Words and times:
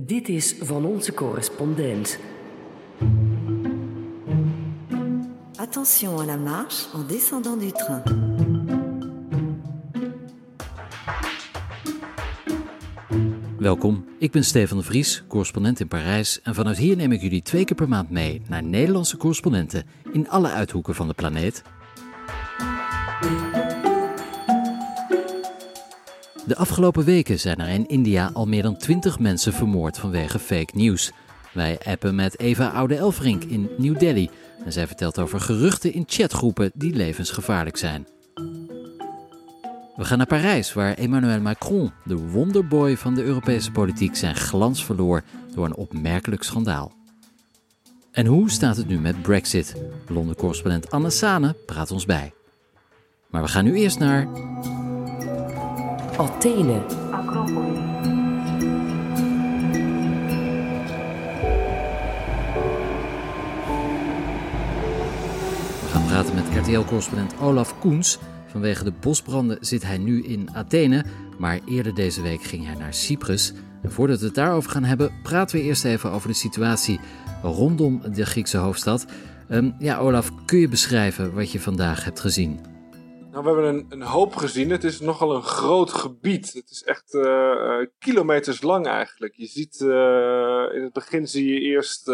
Dit 0.00 0.28
is 0.28 0.54
van 0.60 0.84
onze 0.84 1.14
correspondent. 1.14 2.18
Attention 5.56 6.18
à 6.20 6.24
la 6.24 6.36
marche 6.36 6.86
en 6.94 7.06
descendant 7.06 7.60
du 7.60 7.70
train. 7.72 8.02
Welkom, 13.58 14.04
ik 14.18 14.30
ben 14.30 14.44
Stefan 14.44 14.78
de 14.78 14.84
Vries, 14.84 15.24
correspondent 15.28 15.80
in 15.80 15.88
Parijs 15.88 16.40
en 16.42 16.54
vanuit 16.54 16.76
hier 16.76 16.96
neem 16.96 17.12
ik 17.12 17.20
jullie 17.20 17.42
twee 17.42 17.64
keer 17.64 17.76
per 17.76 17.88
maand 17.88 18.10
mee 18.10 18.42
naar 18.48 18.62
Nederlandse 18.62 19.16
correspondenten 19.16 19.86
in 20.12 20.28
alle 20.28 20.50
uithoeken 20.50 20.94
van 20.94 21.08
de 21.08 21.14
planeet. 21.14 21.62
De 26.46 26.56
afgelopen 26.56 27.04
weken 27.04 27.40
zijn 27.40 27.60
er 27.60 27.68
in 27.68 27.86
India 27.86 28.30
al 28.32 28.46
meer 28.46 28.62
dan 28.62 28.76
20 28.76 29.18
mensen 29.18 29.52
vermoord 29.52 29.98
vanwege 29.98 30.38
fake 30.38 30.76
news. 30.76 31.12
Wij 31.52 31.78
appen 31.84 32.14
met 32.14 32.38
Eva 32.38 32.68
Oude-Elfrink 32.68 33.44
in 33.44 33.70
New 33.76 33.98
Delhi 33.98 34.30
en 34.64 34.72
zij 34.72 34.86
vertelt 34.86 35.18
over 35.18 35.40
geruchten 35.40 35.92
in 35.92 36.04
chatgroepen 36.06 36.70
die 36.74 36.94
levensgevaarlijk 36.94 37.76
zijn. 37.76 38.06
We 39.96 40.04
gaan 40.04 40.18
naar 40.18 40.26
Parijs, 40.26 40.72
waar 40.72 40.94
Emmanuel 40.94 41.40
Macron, 41.40 41.92
de 42.04 42.16
wonderboy 42.16 42.96
van 42.96 43.14
de 43.14 43.22
Europese 43.22 43.70
politiek, 43.70 44.16
zijn 44.16 44.36
glans 44.36 44.84
verloor 44.84 45.22
door 45.54 45.64
een 45.64 45.76
opmerkelijk 45.76 46.42
schandaal. 46.42 46.92
En 48.12 48.26
hoe 48.26 48.50
staat 48.50 48.76
het 48.76 48.86
nu 48.86 48.98
met 48.98 49.22
Brexit? 49.22 49.74
Londen-correspondent 50.08 50.90
Anne 50.90 51.10
Sane 51.10 51.56
praat 51.66 51.90
ons 51.90 52.04
bij. 52.04 52.32
Maar 53.30 53.42
we 53.42 53.48
gaan 53.48 53.64
nu 53.64 53.74
eerst 53.74 53.98
naar. 53.98 54.28
Athene. 56.16 56.82
We 65.80 65.88
gaan 65.90 66.06
praten 66.06 66.34
met 66.34 66.44
RTL-correspondent 66.56 67.40
Olaf 67.40 67.78
Koens. 67.78 68.18
Vanwege 68.46 68.84
de 68.84 68.92
bosbranden 69.00 69.58
zit 69.60 69.82
hij 69.82 69.98
nu 69.98 70.24
in 70.24 70.48
Athene, 70.52 71.04
maar 71.38 71.60
eerder 71.66 71.94
deze 71.94 72.22
week 72.22 72.42
ging 72.42 72.66
hij 72.66 72.74
naar 72.74 72.94
Cyprus. 72.94 73.52
En 73.82 73.92
voordat 73.92 74.18
we 74.18 74.26
het 74.26 74.34
daarover 74.34 74.70
gaan 74.70 74.84
hebben, 74.84 75.12
praten 75.22 75.56
we 75.56 75.62
eerst 75.62 75.84
even 75.84 76.10
over 76.10 76.28
de 76.28 76.34
situatie 76.34 77.00
rondom 77.42 78.02
de 78.14 78.26
Griekse 78.26 78.56
hoofdstad. 78.56 79.06
Ehm, 79.48 79.70
ja, 79.78 79.98
Olaf, 79.98 80.30
kun 80.44 80.58
je 80.58 80.68
beschrijven 80.68 81.34
wat 81.34 81.52
je 81.52 81.60
vandaag 81.60 82.04
hebt 82.04 82.20
gezien? 82.20 82.73
Nou, 83.34 83.46
we 83.46 83.52
hebben 83.52 83.74
een, 83.74 83.86
een 83.88 84.08
hoop 84.08 84.36
gezien. 84.36 84.70
Het 84.70 84.84
is 84.84 85.00
nogal 85.00 85.34
een 85.34 85.42
groot 85.42 85.92
gebied. 85.92 86.52
Het 86.52 86.70
is 86.70 86.82
echt 86.82 87.14
eh, 87.14 87.80
eh, 87.80 87.86
kilometers 87.98 88.62
lang 88.62 88.86
eigenlijk. 88.86 89.34
Je 89.36 89.46
ziet 89.46 89.80
eh, 89.80 90.76
in 90.76 90.82
het 90.82 90.92
begin 90.92 91.28
zie 91.28 91.52
je 91.52 91.60
eerst 91.60 92.10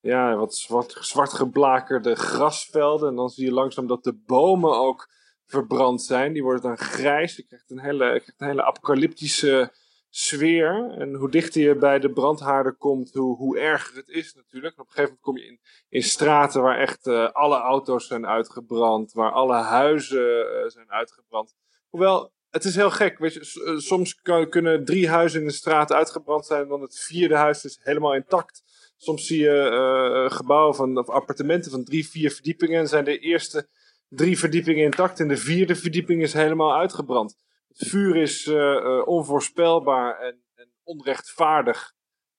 ja, 0.00 0.36
wat 0.36 0.54
zwart, 0.54 1.32
geblakerde 1.32 2.14
grasvelden. 2.14 3.08
En 3.08 3.14
dan 3.14 3.28
zie 3.28 3.44
je 3.44 3.52
langzaam 3.52 3.86
dat 3.86 4.04
de 4.04 4.22
bomen 4.26 4.76
ook 4.76 5.10
verbrand 5.46 6.02
zijn. 6.02 6.32
Die 6.32 6.42
worden 6.42 6.62
dan 6.62 6.78
grijs. 6.78 7.36
Je 7.36 7.46
krijgt 7.46 7.70
een 7.70 7.80
hele, 7.80 8.04
je 8.04 8.20
krijgt 8.20 8.40
een 8.40 8.48
hele 8.48 8.64
apocalyptische 8.64 9.72
sfeer. 10.14 10.94
En 10.98 11.14
hoe 11.14 11.30
dichter 11.30 11.62
je 11.62 11.76
bij 11.76 11.98
de 11.98 12.10
brandhaarden 12.12 12.76
komt, 12.76 13.12
hoe, 13.12 13.36
hoe 13.36 13.58
erger 13.58 13.96
het 13.96 14.08
is 14.08 14.34
natuurlijk. 14.34 14.74
En 14.76 14.82
op 14.82 14.86
een 14.86 14.92
gegeven 14.92 15.18
moment 15.20 15.20
kom 15.20 15.36
je 15.36 15.46
in, 15.46 15.60
in 15.88 16.02
straten 16.02 16.62
waar 16.62 16.78
echt 16.78 17.06
uh, 17.06 17.30
alle 17.30 17.56
auto's 17.56 18.06
zijn 18.06 18.26
uitgebrand. 18.26 19.12
Waar 19.12 19.30
alle 19.30 19.54
huizen 19.54 20.46
uh, 20.46 20.68
zijn 20.68 20.90
uitgebrand. 20.90 21.54
Hoewel, 21.88 22.32
het 22.50 22.64
is 22.64 22.74
heel 22.74 22.90
gek. 22.90 23.18
Weet 23.18 23.34
je, 23.34 23.62
eh, 23.64 23.76
soms 23.76 24.20
kunnen 24.48 24.84
drie 24.84 25.08
huizen 25.08 25.40
in 25.40 25.46
de 25.46 25.52
straat 25.52 25.92
uitgebrand 25.92 26.46
zijn. 26.46 26.68
Dan 26.68 26.80
het 26.80 26.98
vierde 26.98 27.36
huis 27.36 27.64
is 27.64 27.78
helemaal 27.82 28.14
intact. 28.14 28.62
Soms 28.96 29.26
zie 29.26 29.40
je 29.40 30.26
gebouwen 30.30 30.74
van, 30.74 30.98
of 30.98 31.08
appartementen 31.08 31.70
van 31.70 31.84
drie, 31.84 32.08
vier 32.08 32.30
verdiepingen. 32.30 32.80
En 32.80 32.88
zijn 32.88 33.04
de 33.04 33.18
eerste 33.18 33.68
drie 34.08 34.38
verdiepingen 34.38 34.84
intact. 34.84 35.20
En 35.20 35.28
de 35.28 35.36
vierde 35.36 35.74
verdieping 35.74 36.22
is 36.22 36.32
helemaal 36.32 36.76
uitgebrand. 36.76 37.36
Het 37.72 37.88
vuur 37.88 38.16
is 38.16 38.46
uh, 38.46 38.54
uh, 38.54 39.06
onvoorspelbaar 39.06 40.18
en, 40.18 40.42
en 40.54 40.68
onrechtvaardig. 40.82 41.92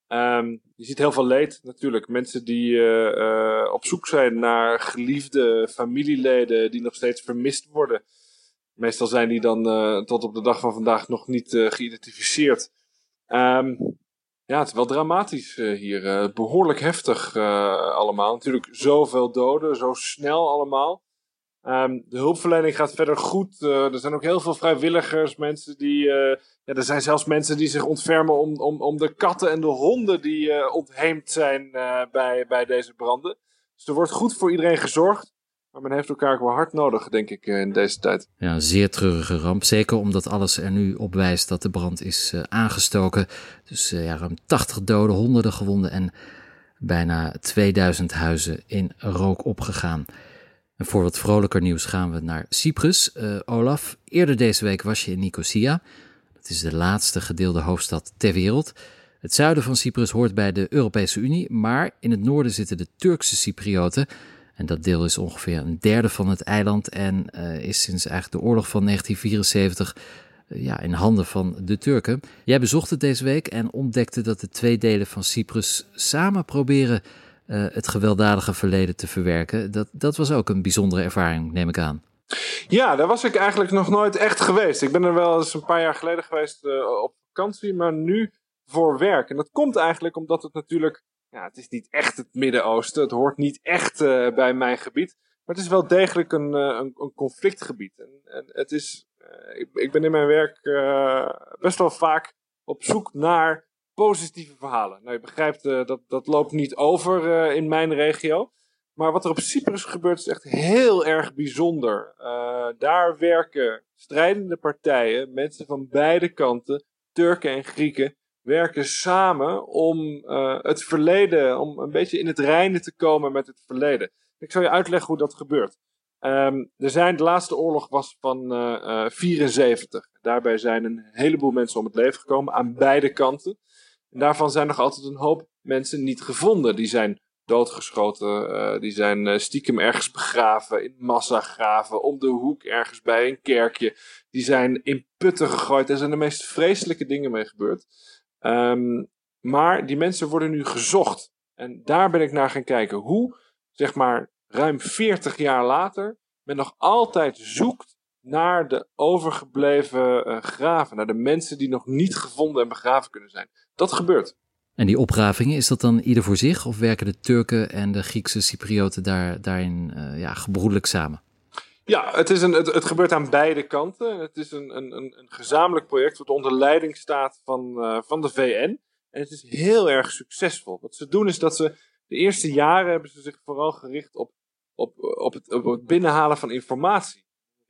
Um, 0.08 0.62
je 0.76 0.86
ziet 0.86 0.98
heel 0.98 1.12
veel 1.12 1.26
leed 1.26 1.60
natuurlijk. 1.64 2.08
Mensen 2.08 2.46
die 2.46 2.72
uh, 2.72 3.70
op 3.74 3.86
zoek 3.86 4.08
zijn 4.08 4.40
naar 4.40 4.80
geliefde 4.80 5.68
familieleden 5.72 6.72
die 6.72 6.82
nog 6.82 6.96
steeds 6.96 7.22
vermist 7.22 7.68
worden. 7.70 8.04
Meestal 8.74 9.08
zijn 9.08 9.30
die 9.30 9.42
dan 9.42 9.64
tot 10.06 10.24
op 10.24 10.34
de 10.34 10.42
dag 10.42 10.60
van 10.60 10.74
vandaag 10.74 11.08
nog 11.08 11.28
niet 11.28 11.50
geïdentificeerd. 11.50 12.72
Um, 13.28 13.98
ja, 14.46 14.60
het 14.60 14.68
is 14.68 14.74
wel 14.74 14.86
dramatisch 14.86 15.56
hier. 15.56 16.32
behoorlijk 16.34 16.80
heftig 16.80 17.38
allemaal. 17.96 18.34
Natuurlijk 18.34 18.68
zoveel 18.72 19.32
doden, 19.32 19.76
zo 19.76 19.94
snel 19.94 20.50
allemaal. 20.50 21.04
Um, 21.68 22.04
de 22.10 22.18
hulpverlening 22.18 22.76
gaat 22.76 22.94
verder 22.94 23.18
goed. 23.18 23.62
Uh, 23.62 23.94
er 23.94 24.00
zijn 24.00 24.14
ook 24.14 24.24
heel 24.24 24.40
veel 24.40 24.54
vrijwilligers, 24.54 25.36
mensen 25.36 25.78
die. 25.78 26.06
Uh, 26.06 26.36
ja, 26.66 26.74
er 26.74 26.84
zijn 26.84 27.02
zelfs 27.02 27.26
mensen 27.26 27.58
die 27.58 27.68
zich 27.68 27.84
ontfermen 27.84 28.40
om, 28.40 28.56
om, 28.56 28.82
om 28.82 28.98
de 28.98 29.14
katten 29.14 29.52
en 29.52 29.62
de 29.62 29.68
honden 29.68 30.22
die 30.22 30.48
uh, 30.48 30.76
ontheemd 30.76 31.30
zijn 31.30 31.72
bij, 32.12 32.46
bij 32.48 32.66
deze 32.66 32.94
branden. 32.94 33.38
Dus 33.76 33.88
er 33.88 33.94
wordt 33.94 34.12
goed 34.12 34.38
voor 34.38 34.52
iedereen 34.52 34.78
gezorgd. 34.78 35.34
Maar 35.72 35.82
men 35.82 35.92
heeft 35.92 36.10
elkaar 36.10 36.40
wel 36.40 36.50
hard 36.50 36.74
nodig, 36.74 37.10
denk 37.10 37.30
ik, 37.30 37.46
in 37.46 37.72
deze 37.72 38.00
tijd. 38.00 38.30
Ja, 38.38 38.54
een 38.54 38.62
zeer 38.62 38.90
treurige 38.90 39.38
ramp. 39.38 39.64
Zeker 39.64 39.98
omdat 39.98 40.28
alles 40.28 40.58
er 40.58 40.72
nu 40.72 40.94
op 40.94 41.14
wijst 41.14 41.50
dat 41.50 41.62
de 41.62 41.70
brand 41.70 42.02
is 42.02 42.34
aangestoken. 42.50 43.28
Dus 43.64 43.90
ja, 43.90 44.18
ruim 44.18 44.36
80 44.46 44.84
doden, 44.84 45.16
honderden 45.16 45.54
gewonden 45.54 45.92
en 45.92 46.14
bijna 46.78 47.34
2000 47.40 48.14
huizen 48.14 48.64
in 48.68 48.92
rook 48.98 49.46
opgegaan. 49.46 50.06
En 50.84 50.90
voor 50.90 51.04
wat 51.04 51.20
vrolijker 51.20 51.62
nieuws 51.62 51.86
gaan 51.86 52.12
we 52.12 52.20
naar 52.20 52.46
Cyprus. 52.50 53.12
Uh, 53.18 53.40
Olaf, 53.46 53.98
eerder 54.06 54.38
deze 54.38 54.66
week 54.66 54.82
was 54.82 55.06
je 55.06 55.12
in 55.12 55.20
Nicosia. 55.20 55.82
Dat 56.34 56.50
is 56.50 56.60
de 56.60 56.76
laatste 56.76 57.22
gedeelde 57.22 57.62
hoofdstad 57.62 58.14
ter 58.18 58.34
wereld. 58.34 58.74
Het 59.20 59.34
zuiden 59.34 59.64
van 59.64 59.76
Cyprus 59.76 60.12
hoort 60.12 60.34
bij 60.34 60.52
de 60.52 60.68
Europese 60.70 61.20
Unie, 61.20 61.52
maar 61.52 61.92
in 62.00 62.12
het 62.12 62.24
noorden 62.24 62.52
zitten 62.52 62.78
de 62.78 62.88
Turkse 62.98 63.36
Cyprioten. 63.36 64.06
En 64.56 64.66
dat 64.66 64.84
deel 64.84 65.06
is 65.06 65.18
ongeveer 65.18 65.58
een 65.58 65.78
derde 65.80 66.10
van 66.10 66.30
het 66.30 66.42
eiland 66.42 66.90
en 66.90 67.26
uh, 67.36 67.60
is 67.60 67.82
sinds 67.82 68.06
eigenlijk 68.06 68.44
de 68.44 68.50
oorlog 68.50 68.70
van 68.70 68.86
1974 68.86 69.96
uh, 70.48 70.64
ja, 70.64 70.80
in 70.80 70.94
handen 70.94 71.26
van 71.26 71.56
de 71.62 71.78
Turken. 71.78 72.20
Jij 72.46 72.60
bezocht 72.60 72.90
het 72.90 73.00
deze 73.00 73.24
week 73.24 73.48
en 73.48 73.72
ontdekte 73.72 74.22
dat 74.22 74.40
de 74.40 74.50
twee 74.50 74.78
delen 74.78 75.08
van 75.08 75.24
Cyprus 75.24 75.86
samen 75.92 76.46
proberen 76.46 77.02
uh, 77.48 77.66
het 77.70 77.88
gewelddadige 77.88 78.54
verleden 78.54 78.96
te 78.96 79.08
verwerken. 79.08 79.72
Dat, 79.72 79.90
dat 79.92 80.18
was 80.18 80.32
ook 80.32 80.50
een 80.50 80.62
bijzondere 80.62 81.04
ervaring, 81.04 81.52
neem 81.52 81.70
ik 81.70 81.78
aan. 81.78 82.04
Ja, 82.68 82.96
daar 82.96 83.08
was 83.08 83.24
ik 83.24 83.36
eigenlijk 83.36 83.72
nog 83.72 83.90
nooit 83.90 84.16
echt 84.16 84.42
geweest. 84.42 84.82
Ik 84.82 84.92
ben 84.92 85.04
er 85.04 85.14
wel 85.14 85.38
eens 85.38 85.54
een 85.54 85.66
paar 85.66 85.82
jaar 85.82 85.96
geleden 85.96 86.24
geweest 86.24 86.66
uh, 86.66 87.02
op 87.04 87.16
vakantie, 87.28 87.74
maar 87.74 87.94
nu 87.94 88.32
voor 88.66 88.98
werk. 88.98 89.30
En 89.30 89.36
dat 89.36 89.50
komt 89.52 89.76
eigenlijk 89.76 90.16
omdat 90.18 90.44
het 90.44 90.54
natuurlijk, 90.54 91.04
ja, 91.30 91.44
het 91.44 91.58
is 91.58 91.68
niet 91.68 91.88
echt 91.90 92.18
het 92.18 92.28
Midden-Oosten. 92.32 93.02
Het 93.02 93.12
hoort 93.12 93.38
niet 93.38 93.60
echt 93.62 94.02
uh, 94.02 94.34
bij 94.34 94.54
mijn 94.54 94.78
gebied. 94.78 95.16
Maar 95.46 95.56
het 95.56 95.66
is 95.66 95.72
wel 95.72 95.88
degelijk 95.88 96.32
een, 96.32 96.54
een, 96.54 96.94
een 96.96 97.12
conflictgebied. 97.16 97.94
En, 97.98 98.22
en, 98.24 98.44
het 98.48 98.72
is, 98.72 99.08
ik, 99.54 99.70
ik, 99.74 99.92
ben 99.92 100.04
in 100.04 100.12
mijn 100.12 100.28
werk 100.28 100.60
best 101.60 101.78
wel 101.78 101.90
vaak 101.90 102.34
op 102.64 102.84
zoek 102.84 103.14
naar 103.14 103.68
positieve 103.94 104.56
verhalen. 104.56 105.00
Nou, 105.02 105.14
je 105.14 105.22
begrijpt, 105.22 105.66
uh, 105.66 105.86
dat, 105.86 106.02
dat 106.08 106.28
loopt 106.28 106.52
niet 106.52 106.76
over 106.76 107.24
uh, 107.24 107.56
in 107.56 107.68
mijn 107.68 107.94
regio. 107.94 108.52
Maar 108.94 109.12
wat 109.12 109.26
er 109.26 109.32
op 109.32 109.40
Cyprus 109.40 109.84
gebeurt 109.84 110.20
is 110.20 110.28
echt 110.28 110.44
heel 110.44 111.06
erg 111.06 111.34
bijzonder. 111.34 112.14
Uh, 112.20 112.68
daar 112.78 113.18
werken 113.18 113.84
strijdende 113.96 114.58
partijen, 114.58 115.34
mensen 115.34 115.66
van 115.66 115.88
beide 115.90 116.30
kanten, 116.30 116.84
Turken 117.12 117.52
en 117.52 117.64
Grieken, 117.64 118.16
werken 118.42 118.86
samen 118.86 119.68
om 119.68 120.24
het 120.62 120.84
verleden, 120.84 121.60
om 121.60 121.80
een 121.80 121.92
beetje 121.92 122.20
in 122.20 122.28
het 122.28 122.40
reine 122.40 122.80
te 122.80 122.96
komen 122.96 123.32
met 123.32 123.48
het 123.48 123.64
verleden. 123.66 124.12
Ik 124.38 124.52
zal 124.52 124.62
je 124.62 124.70
uitleggen 124.70 125.08
hoe 125.08 125.18
dat 125.18 125.34
gebeurt. 125.34 125.78
Um, 126.20 126.72
er 126.78 126.90
zijn, 126.90 127.16
de 127.16 127.24
laatste 127.24 127.56
oorlog 127.56 127.90
was 127.90 128.18
van 128.20 128.50
74. 129.12 130.10
Daarbij 130.22 130.58
zijn 130.58 130.84
een 130.84 131.06
heleboel 131.12 131.52
mensen 131.52 131.80
om 131.80 131.86
het 131.86 131.96
leven 131.96 132.20
gekomen 132.20 132.54
aan 132.54 132.74
beide 132.74 133.14
kanten. 133.14 133.58
En 134.14 134.20
daarvan 134.20 134.52
zijn 134.52 134.68
nog 134.68 134.80
altijd 134.80 135.06
een 135.06 135.16
hoop 135.16 135.48
mensen 135.62 136.04
niet 136.04 136.22
gevonden. 136.22 136.76
Die 136.76 136.86
zijn 136.86 137.22
doodgeschoten, 137.46 138.50
uh, 138.50 138.80
die 138.80 138.92
zijn 138.92 139.26
uh, 139.26 139.38
stiekem 139.38 139.80
ergens 139.80 140.12
begraven, 140.12 140.84
in 140.84 140.96
massagraven, 140.98 142.04
om 142.04 142.20
de 142.20 142.28
hoek 142.28 142.64
ergens 142.64 143.02
bij 143.02 143.30
een 143.30 143.42
kerkje. 143.42 143.98
Die 144.30 144.44
zijn 144.44 144.84
in 144.84 145.08
putten 145.18 145.50
gegooid. 145.50 145.90
Er 145.90 145.98
zijn 145.98 146.10
de 146.10 146.16
meest 146.16 146.46
vreselijke 146.46 147.06
dingen 147.06 147.32
mee 147.32 147.46
gebeurd. 147.46 147.86
Um, 148.40 149.12
maar 149.40 149.86
die 149.86 149.98
mensen 149.98 150.28
worden 150.28 150.52
nu 150.52 150.66
gezocht. 150.66 151.32
En 151.54 151.82
daar 151.84 152.10
ben 152.10 152.22
ik 152.22 152.32
naar 152.32 152.50
gaan 152.50 152.64
kijken. 152.64 152.98
Hoe, 152.98 153.38
zeg 153.72 153.96
maar, 153.96 154.32
ruim 154.48 154.80
40 154.80 155.38
jaar 155.38 155.66
later, 155.66 156.18
men 156.44 156.56
nog 156.56 156.76
altijd 156.78 157.38
zoekt 157.38 157.96
naar 158.24 158.68
de 158.68 158.88
overgebleven 158.96 160.28
uh, 160.28 160.42
graven, 160.42 160.98
naar 160.98 161.08
de 161.08 161.14
mensen 161.14 161.58
die 161.58 161.70
nog 161.70 161.86
niet 161.86 162.16
gevonden 162.16 162.62
en 162.62 162.68
begraven 162.68 163.12
kunnen 163.12 163.30
zijn. 163.30 163.50
Dat 163.76 163.92
gebeurt. 163.92 164.36
En 164.76 164.86
die 164.86 165.00
opgravingen, 165.00 165.56
is 165.56 165.68
dat 165.68 165.82
dan 165.82 166.00
ieder 166.00 166.24
voor 166.24 166.38
zich? 166.38 166.66
Of 166.66 166.80
werken 166.80 167.06
de 167.06 167.20
Turken 167.20 167.70
en 167.70 167.92
de 167.92 168.04
Griekse 168.04 168.42
Cyprioten 168.42 169.04
daar, 169.04 169.42
daarin 169.42 169.94
uh, 169.96 170.20
ja, 170.20 170.34
gebroedelijk 170.34 170.86
samen? 170.86 171.22
Ja, 171.86 172.12
het, 172.16 172.30
is 172.30 172.42
een, 172.42 172.52
het, 172.52 172.74
het, 172.74 172.86
gebeurt 172.86 173.12
aan 173.12 173.30
beide 173.30 173.68
kanten. 173.68 174.20
Het 174.20 174.38
is 174.38 174.52
een, 174.52 174.78
een, 174.78 174.92
een 174.92 175.26
gezamenlijk 175.30 175.88
project 175.88 176.18
wat 176.18 176.30
onder 176.30 176.54
leiding 176.54 176.98
staat 176.98 177.42
van, 177.44 177.74
uh, 177.78 178.02
van 178.02 178.22
de 178.22 178.30
VN. 178.30 178.80
En 179.10 179.22
het 179.22 179.32
is 179.32 179.46
heel 179.50 179.90
erg 179.90 180.12
succesvol. 180.12 180.78
Wat 180.82 180.96
ze 180.96 181.08
doen 181.08 181.28
is 181.28 181.40
dat 181.40 181.56
ze 181.56 181.76
de 182.08 182.16
eerste 182.16 182.52
jaren 182.52 182.92
hebben 182.92 183.10
ze 183.10 183.22
zich 183.22 183.42
vooral 183.46 183.72
gericht 183.72 184.16
op, 184.16 184.32
op, 184.76 184.94
op, 185.00 185.34
het, 185.34 185.52
op 185.52 185.66
het 185.66 185.86
binnenhalen 185.86 186.38
van 186.38 186.52
informatie. 186.52 187.23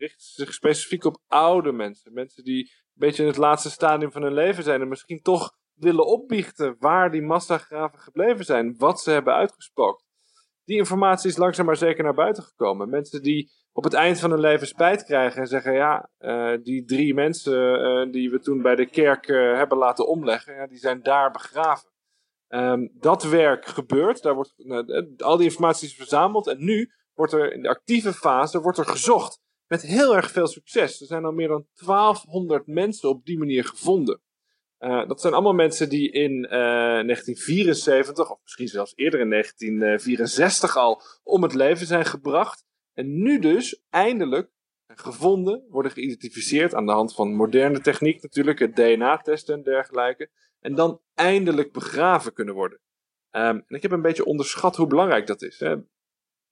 Ze 0.03 0.09
richten 0.09 0.45
zich 0.45 0.53
specifiek 0.53 1.03
op 1.03 1.21
oude 1.27 1.71
mensen. 1.71 2.13
Mensen 2.13 2.43
die 2.43 2.63
een 2.63 2.91
beetje 2.93 3.21
in 3.21 3.27
het 3.27 3.37
laatste 3.37 3.69
stadium 3.69 4.11
van 4.11 4.21
hun 4.21 4.33
leven 4.33 4.63
zijn 4.63 4.81
en 4.81 4.87
misschien 4.87 5.21
toch 5.21 5.51
willen 5.73 6.05
opbiechten 6.05 6.75
waar 6.79 7.11
die 7.11 7.21
massagraven 7.21 7.99
gebleven 7.99 8.45
zijn, 8.45 8.75
wat 8.77 9.01
ze 9.01 9.11
hebben 9.11 9.33
uitgespookt. 9.33 10.03
Die 10.65 10.77
informatie 10.77 11.29
is 11.29 11.37
langzaam 11.37 11.65
maar 11.65 11.77
zeker 11.77 12.03
naar 12.03 12.13
buiten 12.13 12.43
gekomen. 12.43 12.89
Mensen 12.89 13.21
die 13.21 13.51
op 13.71 13.83
het 13.83 13.93
eind 13.93 14.19
van 14.19 14.29
hun 14.31 14.39
leven 14.39 14.67
spijt 14.67 15.03
krijgen 15.03 15.41
en 15.41 15.47
zeggen: 15.47 15.73
Ja, 15.73 16.09
uh, 16.19 16.57
die 16.63 16.85
drie 16.85 17.13
mensen 17.13 17.79
uh, 18.05 18.11
die 18.11 18.31
we 18.31 18.39
toen 18.39 18.61
bij 18.61 18.75
de 18.75 18.89
kerk 18.89 19.27
uh, 19.27 19.55
hebben 19.55 19.77
laten 19.77 20.07
omleggen, 20.07 20.55
ja, 20.55 20.67
die 20.67 20.77
zijn 20.77 21.03
daar 21.03 21.31
begraven. 21.31 21.91
Um, 22.47 22.91
dat 22.93 23.23
werk 23.23 23.65
gebeurt, 23.65 24.21
daar 24.21 24.35
wordt, 24.35 24.53
al 25.17 25.37
die 25.37 25.47
informatie 25.47 25.87
is 25.87 25.95
verzameld 25.95 26.47
en 26.47 26.63
nu 26.63 26.91
wordt 27.13 27.33
er 27.33 27.53
in 27.53 27.61
de 27.61 27.69
actieve 27.69 28.13
fase 28.13 28.61
wordt 28.61 28.77
er 28.77 28.85
gezocht. 28.85 29.41
Met 29.73 29.81
heel 29.81 30.15
erg 30.15 30.31
veel 30.31 30.47
succes. 30.47 31.01
Er 31.01 31.07
zijn 31.07 31.25
al 31.25 31.31
meer 31.31 31.47
dan 31.47 31.67
1200 31.85 32.67
mensen 32.67 33.09
op 33.09 33.25
die 33.25 33.37
manier 33.37 33.65
gevonden. 33.65 34.21
Uh, 34.79 35.07
dat 35.07 35.21
zijn 35.21 35.33
allemaal 35.33 35.53
mensen 35.53 35.89
die 35.89 36.11
in 36.11 36.31
uh, 36.31 36.49
1974, 36.49 38.31
of 38.31 38.39
misschien 38.43 38.67
zelfs 38.67 38.93
eerder 38.95 39.19
in 39.19 39.29
1964 39.29 40.77
al, 40.77 41.01
om 41.23 41.43
het 41.43 41.53
leven 41.53 41.85
zijn 41.85 42.05
gebracht. 42.05 42.65
En 42.93 43.21
nu 43.21 43.39
dus 43.39 43.83
eindelijk 43.89 44.51
gevonden, 44.87 45.65
worden 45.69 45.91
geïdentificeerd 45.91 46.73
aan 46.73 46.85
de 46.85 46.91
hand 46.91 47.13
van 47.13 47.35
moderne 47.35 47.79
techniek 47.79 48.21
natuurlijk, 48.21 48.59
het 48.59 48.75
DNA-testen 48.75 49.55
en 49.55 49.63
dergelijke. 49.63 50.29
En 50.59 50.75
dan 50.75 51.01
eindelijk 51.13 51.71
begraven 51.71 52.33
kunnen 52.33 52.53
worden. 52.53 52.79
Um, 53.31 53.41
en 53.41 53.75
ik 53.75 53.81
heb 53.81 53.91
een 53.91 54.01
beetje 54.01 54.25
onderschat 54.25 54.75
hoe 54.75 54.87
belangrijk 54.87 55.27
dat 55.27 55.41
is. 55.41 55.61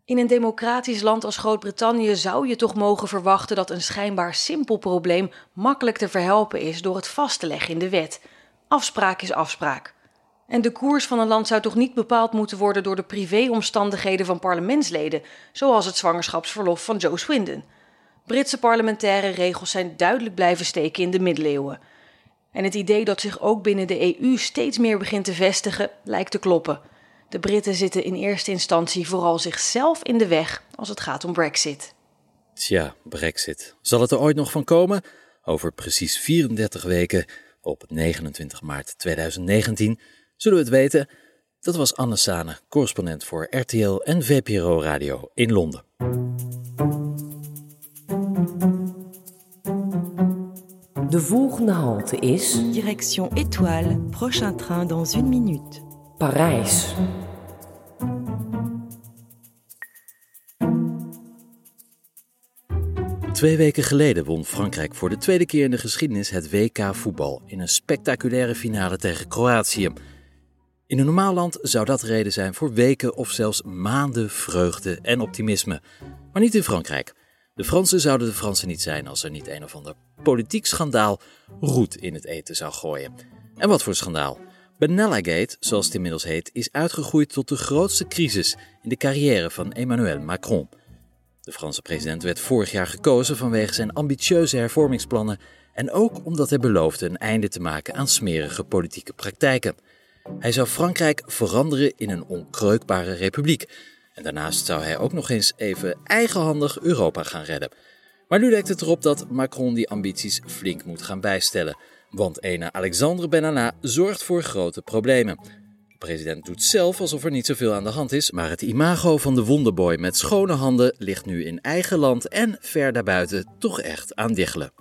In 0.05 0.17
een 0.17 0.27
democratisch 0.27 1.01
land 1.01 1.23
als 1.23 1.37
Groot-Brittannië 1.37 2.15
zou 2.15 2.47
je 2.47 2.55
toch 2.55 2.75
mogen 2.75 3.07
verwachten 3.07 3.55
dat 3.55 3.69
een 3.69 3.81
schijnbaar 3.81 4.33
simpel 4.33 4.77
probleem 4.77 5.31
makkelijk 5.53 5.97
te 5.97 6.09
verhelpen 6.09 6.61
is 6.61 6.81
door 6.81 6.95
het 6.95 7.07
vast 7.07 7.39
te 7.39 7.47
leggen 7.47 7.73
in 7.73 7.79
de 7.79 7.89
wet. 7.89 8.21
Afspraak 8.67 9.21
is 9.21 9.33
afspraak. 9.33 9.93
En 10.47 10.61
de 10.61 10.71
koers 10.71 11.05
van 11.05 11.19
een 11.19 11.27
land 11.27 11.47
zou 11.47 11.61
toch 11.61 11.75
niet 11.75 11.93
bepaald 11.93 12.33
moeten 12.33 12.57
worden 12.57 12.83
door 12.83 12.95
de 12.95 13.03
privéomstandigheden 13.03 14.25
van 14.25 14.39
parlementsleden, 14.39 15.21
zoals 15.51 15.85
het 15.85 15.97
zwangerschapsverlof 15.97 16.83
van 16.83 16.97
Joe 16.97 17.17
Swindon. 17.17 17.63
Britse 18.27 18.57
parlementaire 18.57 19.29
regels 19.29 19.71
zijn 19.71 19.93
duidelijk 19.97 20.35
blijven 20.35 20.65
steken 20.65 21.03
in 21.03 21.11
de 21.11 21.19
middeleeuwen. 21.19 21.79
En 22.51 22.63
het 22.63 22.73
idee 22.73 23.05
dat 23.05 23.21
zich 23.21 23.41
ook 23.41 23.63
binnen 23.63 23.87
de 23.87 24.21
EU 24.21 24.37
steeds 24.37 24.77
meer 24.77 24.97
begint 24.97 25.25
te 25.25 25.33
vestigen, 25.33 25.89
lijkt 26.03 26.31
te 26.31 26.39
kloppen. 26.39 26.81
De 27.29 27.39
Britten 27.39 27.73
zitten 27.73 28.03
in 28.03 28.15
eerste 28.15 28.51
instantie 28.51 29.07
vooral 29.07 29.39
zichzelf 29.39 30.03
in 30.03 30.17
de 30.17 30.27
weg 30.27 30.63
als 30.75 30.89
het 30.89 30.99
gaat 30.99 31.23
om 31.23 31.33
Brexit. 31.33 31.93
Tja, 32.53 32.95
Brexit. 33.03 33.75
Zal 33.81 34.01
het 34.01 34.11
er 34.11 34.19
ooit 34.19 34.35
nog 34.35 34.51
van 34.51 34.63
komen? 34.63 35.01
Over 35.43 35.71
precies 35.71 36.19
34 36.19 36.83
weken, 36.83 37.25
op 37.61 37.83
29 37.87 38.61
maart 38.61 38.97
2019, 38.97 39.99
zullen 40.35 40.57
we 40.57 40.63
het 40.63 40.73
weten. 40.73 41.09
Dat 41.59 41.75
was 41.75 41.95
Anne 41.95 42.15
Sane, 42.15 42.57
correspondent 42.69 43.23
voor 43.23 43.47
RTL 43.49 43.95
en 44.03 44.23
VPRO 44.23 44.81
Radio 44.81 45.29
in 45.33 45.51
Londen. 45.51 45.83
De 51.09 51.19
volgende 51.19 51.71
halte 51.71 52.17
is... 52.17 52.71
Direction 52.71 53.29
Étoile, 53.35 53.99
prochain 54.09 54.55
train 54.55 54.87
dans 54.87 55.15
une 55.15 55.29
minute. 55.29 55.81
Parijs. 56.17 56.95
Twee 63.33 63.57
weken 63.57 63.83
geleden 63.83 64.25
won 64.25 64.45
Frankrijk 64.45 64.95
voor 64.95 65.09
de 65.09 65.17
tweede 65.17 65.45
keer 65.45 65.63
in 65.63 65.71
de 65.71 65.77
geschiedenis 65.77 66.29
het 66.29 66.51
WK 66.51 66.79
voetbal 66.91 67.41
in 67.45 67.59
een 67.59 67.69
spectaculaire 67.69 68.55
finale 68.55 68.97
tegen 68.97 69.27
Kroatië. 69.27 69.89
In 70.87 70.99
een 70.99 71.05
normaal 71.05 71.33
land 71.33 71.57
zou 71.61 71.85
dat 71.85 72.01
reden 72.01 72.31
zijn 72.31 72.53
voor 72.53 72.73
weken 72.73 73.15
of 73.15 73.31
zelfs 73.31 73.61
maanden 73.61 74.29
vreugde 74.29 74.99
en 75.01 75.19
optimisme. 75.19 75.81
Maar 76.33 76.41
niet 76.41 76.55
in 76.55 76.63
Frankrijk. 76.63 77.13
De 77.57 77.63
Fransen 77.63 77.99
zouden 77.99 78.27
de 78.27 78.33
Fransen 78.33 78.67
niet 78.67 78.81
zijn 78.81 79.07
als 79.07 79.23
er 79.23 79.29
niet 79.29 79.47
een 79.47 79.63
of 79.63 79.75
ander 79.75 79.93
politiek 80.23 80.65
schandaal 80.65 81.19
roet 81.59 81.95
in 81.95 82.13
het 82.13 82.25
eten 82.25 82.55
zou 82.55 82.73
gooien. 82.73 83.13
En 83.55 83.69
wat 83.69 83.83
voor 83.83 83.95
schandaal? 83.95 84.39
Benalla-gate, 84.77 85.55
zoals 85.59 85.85
het 85.85 85.95
inmiddels 85.95 86.23
heet, 86.23 86.49
is 86.53 86.71
uitgegroeid 86.71 87.33
tot 87.33 87.47
de 87.47 87.55
grootste 87.55 88.07
crisis 88.07 88.57
in 88.81 88.89
de 88.89 88.95
carrière 88.95 89.49
van 89.49 89.71
Emmanuel 89.71 90.19
Macron. 90.19 90.69
De 91.41 91.51
Franse 91.51 91.81
president 91.81 92.23
werd 92.23 92.39
vorig 92.39 92.71
jaar 92.71 92.87
gekozen 92.87 93.37
vanwege 93.37 93.73
zijn 93.73 93.93
ambitieuze 93.93 94.57
hervormingsplannen 94.57 95.39
en 95.73 95.91
ook 95.91 96.25
omdat 96.25 96.49
hij 96.49 96.59
beloofde 96.59 97.05
een 97.05 97.17
einde 97.17 97.49
te 97.49 97.59
maken 97.59 97.93
aan 97.93 98.07
smerige 98.07 98.63
politieke 98.63 99.13
praktijken. 99.13 99.75
Hij 100.39 100.51
zou 100.51 100.67
Frankrijk 100.67 101.23
veranderen 101.25 101.93
in 101.95 102.09
een 102.09 102.25
onkreukbare 102.25 103.13
republiek. 103.13 103.65
En 104.17 104.23
daarnaast 104.23 104.65
zou 104.65 104.81
hij 104.81 104.97
ook 104.97 105.13
nog 105.13 105.29
eens 105.29 105.53
even 105.55 105.97
eigenhandig 106.03 106.79
Europa 106.79 107.23
gaan 107.23 107.43
redden. 107.43 107.69
Maar 108.27 108.39
nu 108.39 108.49
lijkt 108.49 108.67
het 108.67 108.81
erop 108.81 109.01
dat 109.01 109.29
Macron 109.29 109.73
die 109.73 109.89
ambities 109.89 110.41
flink 110.45 110.85
moet 110.85 111.01
gaan 111.01 111.21
bijstellen. 111.21 111.77
Want 112.09 112.43
ene 112.43 112.73
Alexandre 112.73 113.27
Benalla 113.27 113.73
zorgt 113.81 114.23
voor 114.23 114.43
grote 114.43 114.81
problemen. 114.81 115.39
De 115.87 115.97
president 115.97 116.45
doet 116.45 116.63
zelf 116.63 116.99
alsof 116.99 117.23
er 117.23 117.31
niet 117.31 117.45
zoveel 117.45 117.73
aan 117.73 117.83
de 117.83 117.89
hand 117.89 118.11
is, 118.11 118.31
maar 118.31 118.49
het 118.49 118.61
imago 118.61 119.17
van 119.17 119.35
de 119.35 119.43
wonderboy 119.43 119.95
met 119.95 120.17
schone 120.17 120.53
handen 120.53 120.95
ligt 120.97 121.25
nu 121.25 121.45
in 121.45 121.61
eigen 121.61 121.97
land 121.97 122.27
en 122.27 122.57
ver 122.59 122.93
daarbuiten 122.93 123.55
toch 123.59 123.81
echt 123.81 124.15
aan 124.15 124.33
diggelen. 124.33 124.71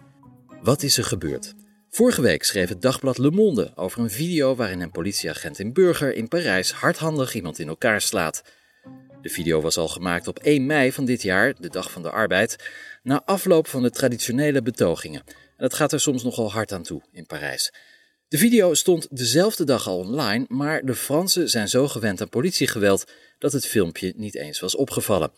Wat 0.62 0.83
is 0.83 0.99
er 0.99 1.05
gebeurd? 1.05 1.55
Vorige 1.90 2.23
week 2.23 2.45
schreef 2.45 2.69
het 2.69 2.83
dagblad 2.83 3.19
Le 3.19 3.31
Monde 3.31 3.73
over 3.75 4.00
een 4.00 4.11
video 4.11 4.55
waarin 4.55 4.81
een 4.81 4.90
politieagent 4.90 5.59
in 5.59 5.73
Burger 5.73 6.14
in 6.14 6.28
Parijs 6.28 6.73
hardhandig 6.73 7.35
iemand 7.35 7.59
in 7.59 7.69
elkaar 7.69 8.00
slaat. 8.00 8.43
De 9.26 9.33
video 9.33 9.61
was 9.61 9.76
al 9.76 9.88
gemaakt 9.88 10.28
op 10.28 10.38
1 10.38 10.66
mei 10.66 10.92
van 10.92 11.04
dit 11.04 11.23
jaar, 11.23 11.54
de 11.61 11.68
dag 11.68 11.90
van 11.90 12.02
de 12.02 12.11
arbeid, 12.11 12.56
na 13.02 13.23
afloop 13.25 13.66
van 13.66 13.83
de 13.83 13.90
traditionele 13.90 14.62
betogingen. 14.62 15.23
En 15.26 15.35
dat 15.56 15.75
gaat 15.75 15.92
er 15.92 16.00
soms 16.00 16.23
nogal 16.23 16.52
hard 16.52 16.73
aan 16.73 16.83
toe 16.83 17.02
in 17.12 17.26
Parijs. 17.26 17.73
De 18.28 18.38
video 18.38 18.75
stond 18.75 19.16
dezelfde 19.16 19.64
dag 19.64 19.88
al 19.88 19.99
online, 19.99 20.45
maar 20.49 20.85
de 20.85 20.95
Fransen 20.95 21.49
zijn 21.49 21.68
zo 21.68 21.88
gewend 21.88 22.21
aan 22.21 22.28
politiegeweld 22.28 23.04
dat 23.38 23.52
het 23.52 23.66
filmpje 23.66 24.12
niet 24.16 24.35
eens 24.35 24.61
was 24.61 24.76
opgevallen. 24.76 25.33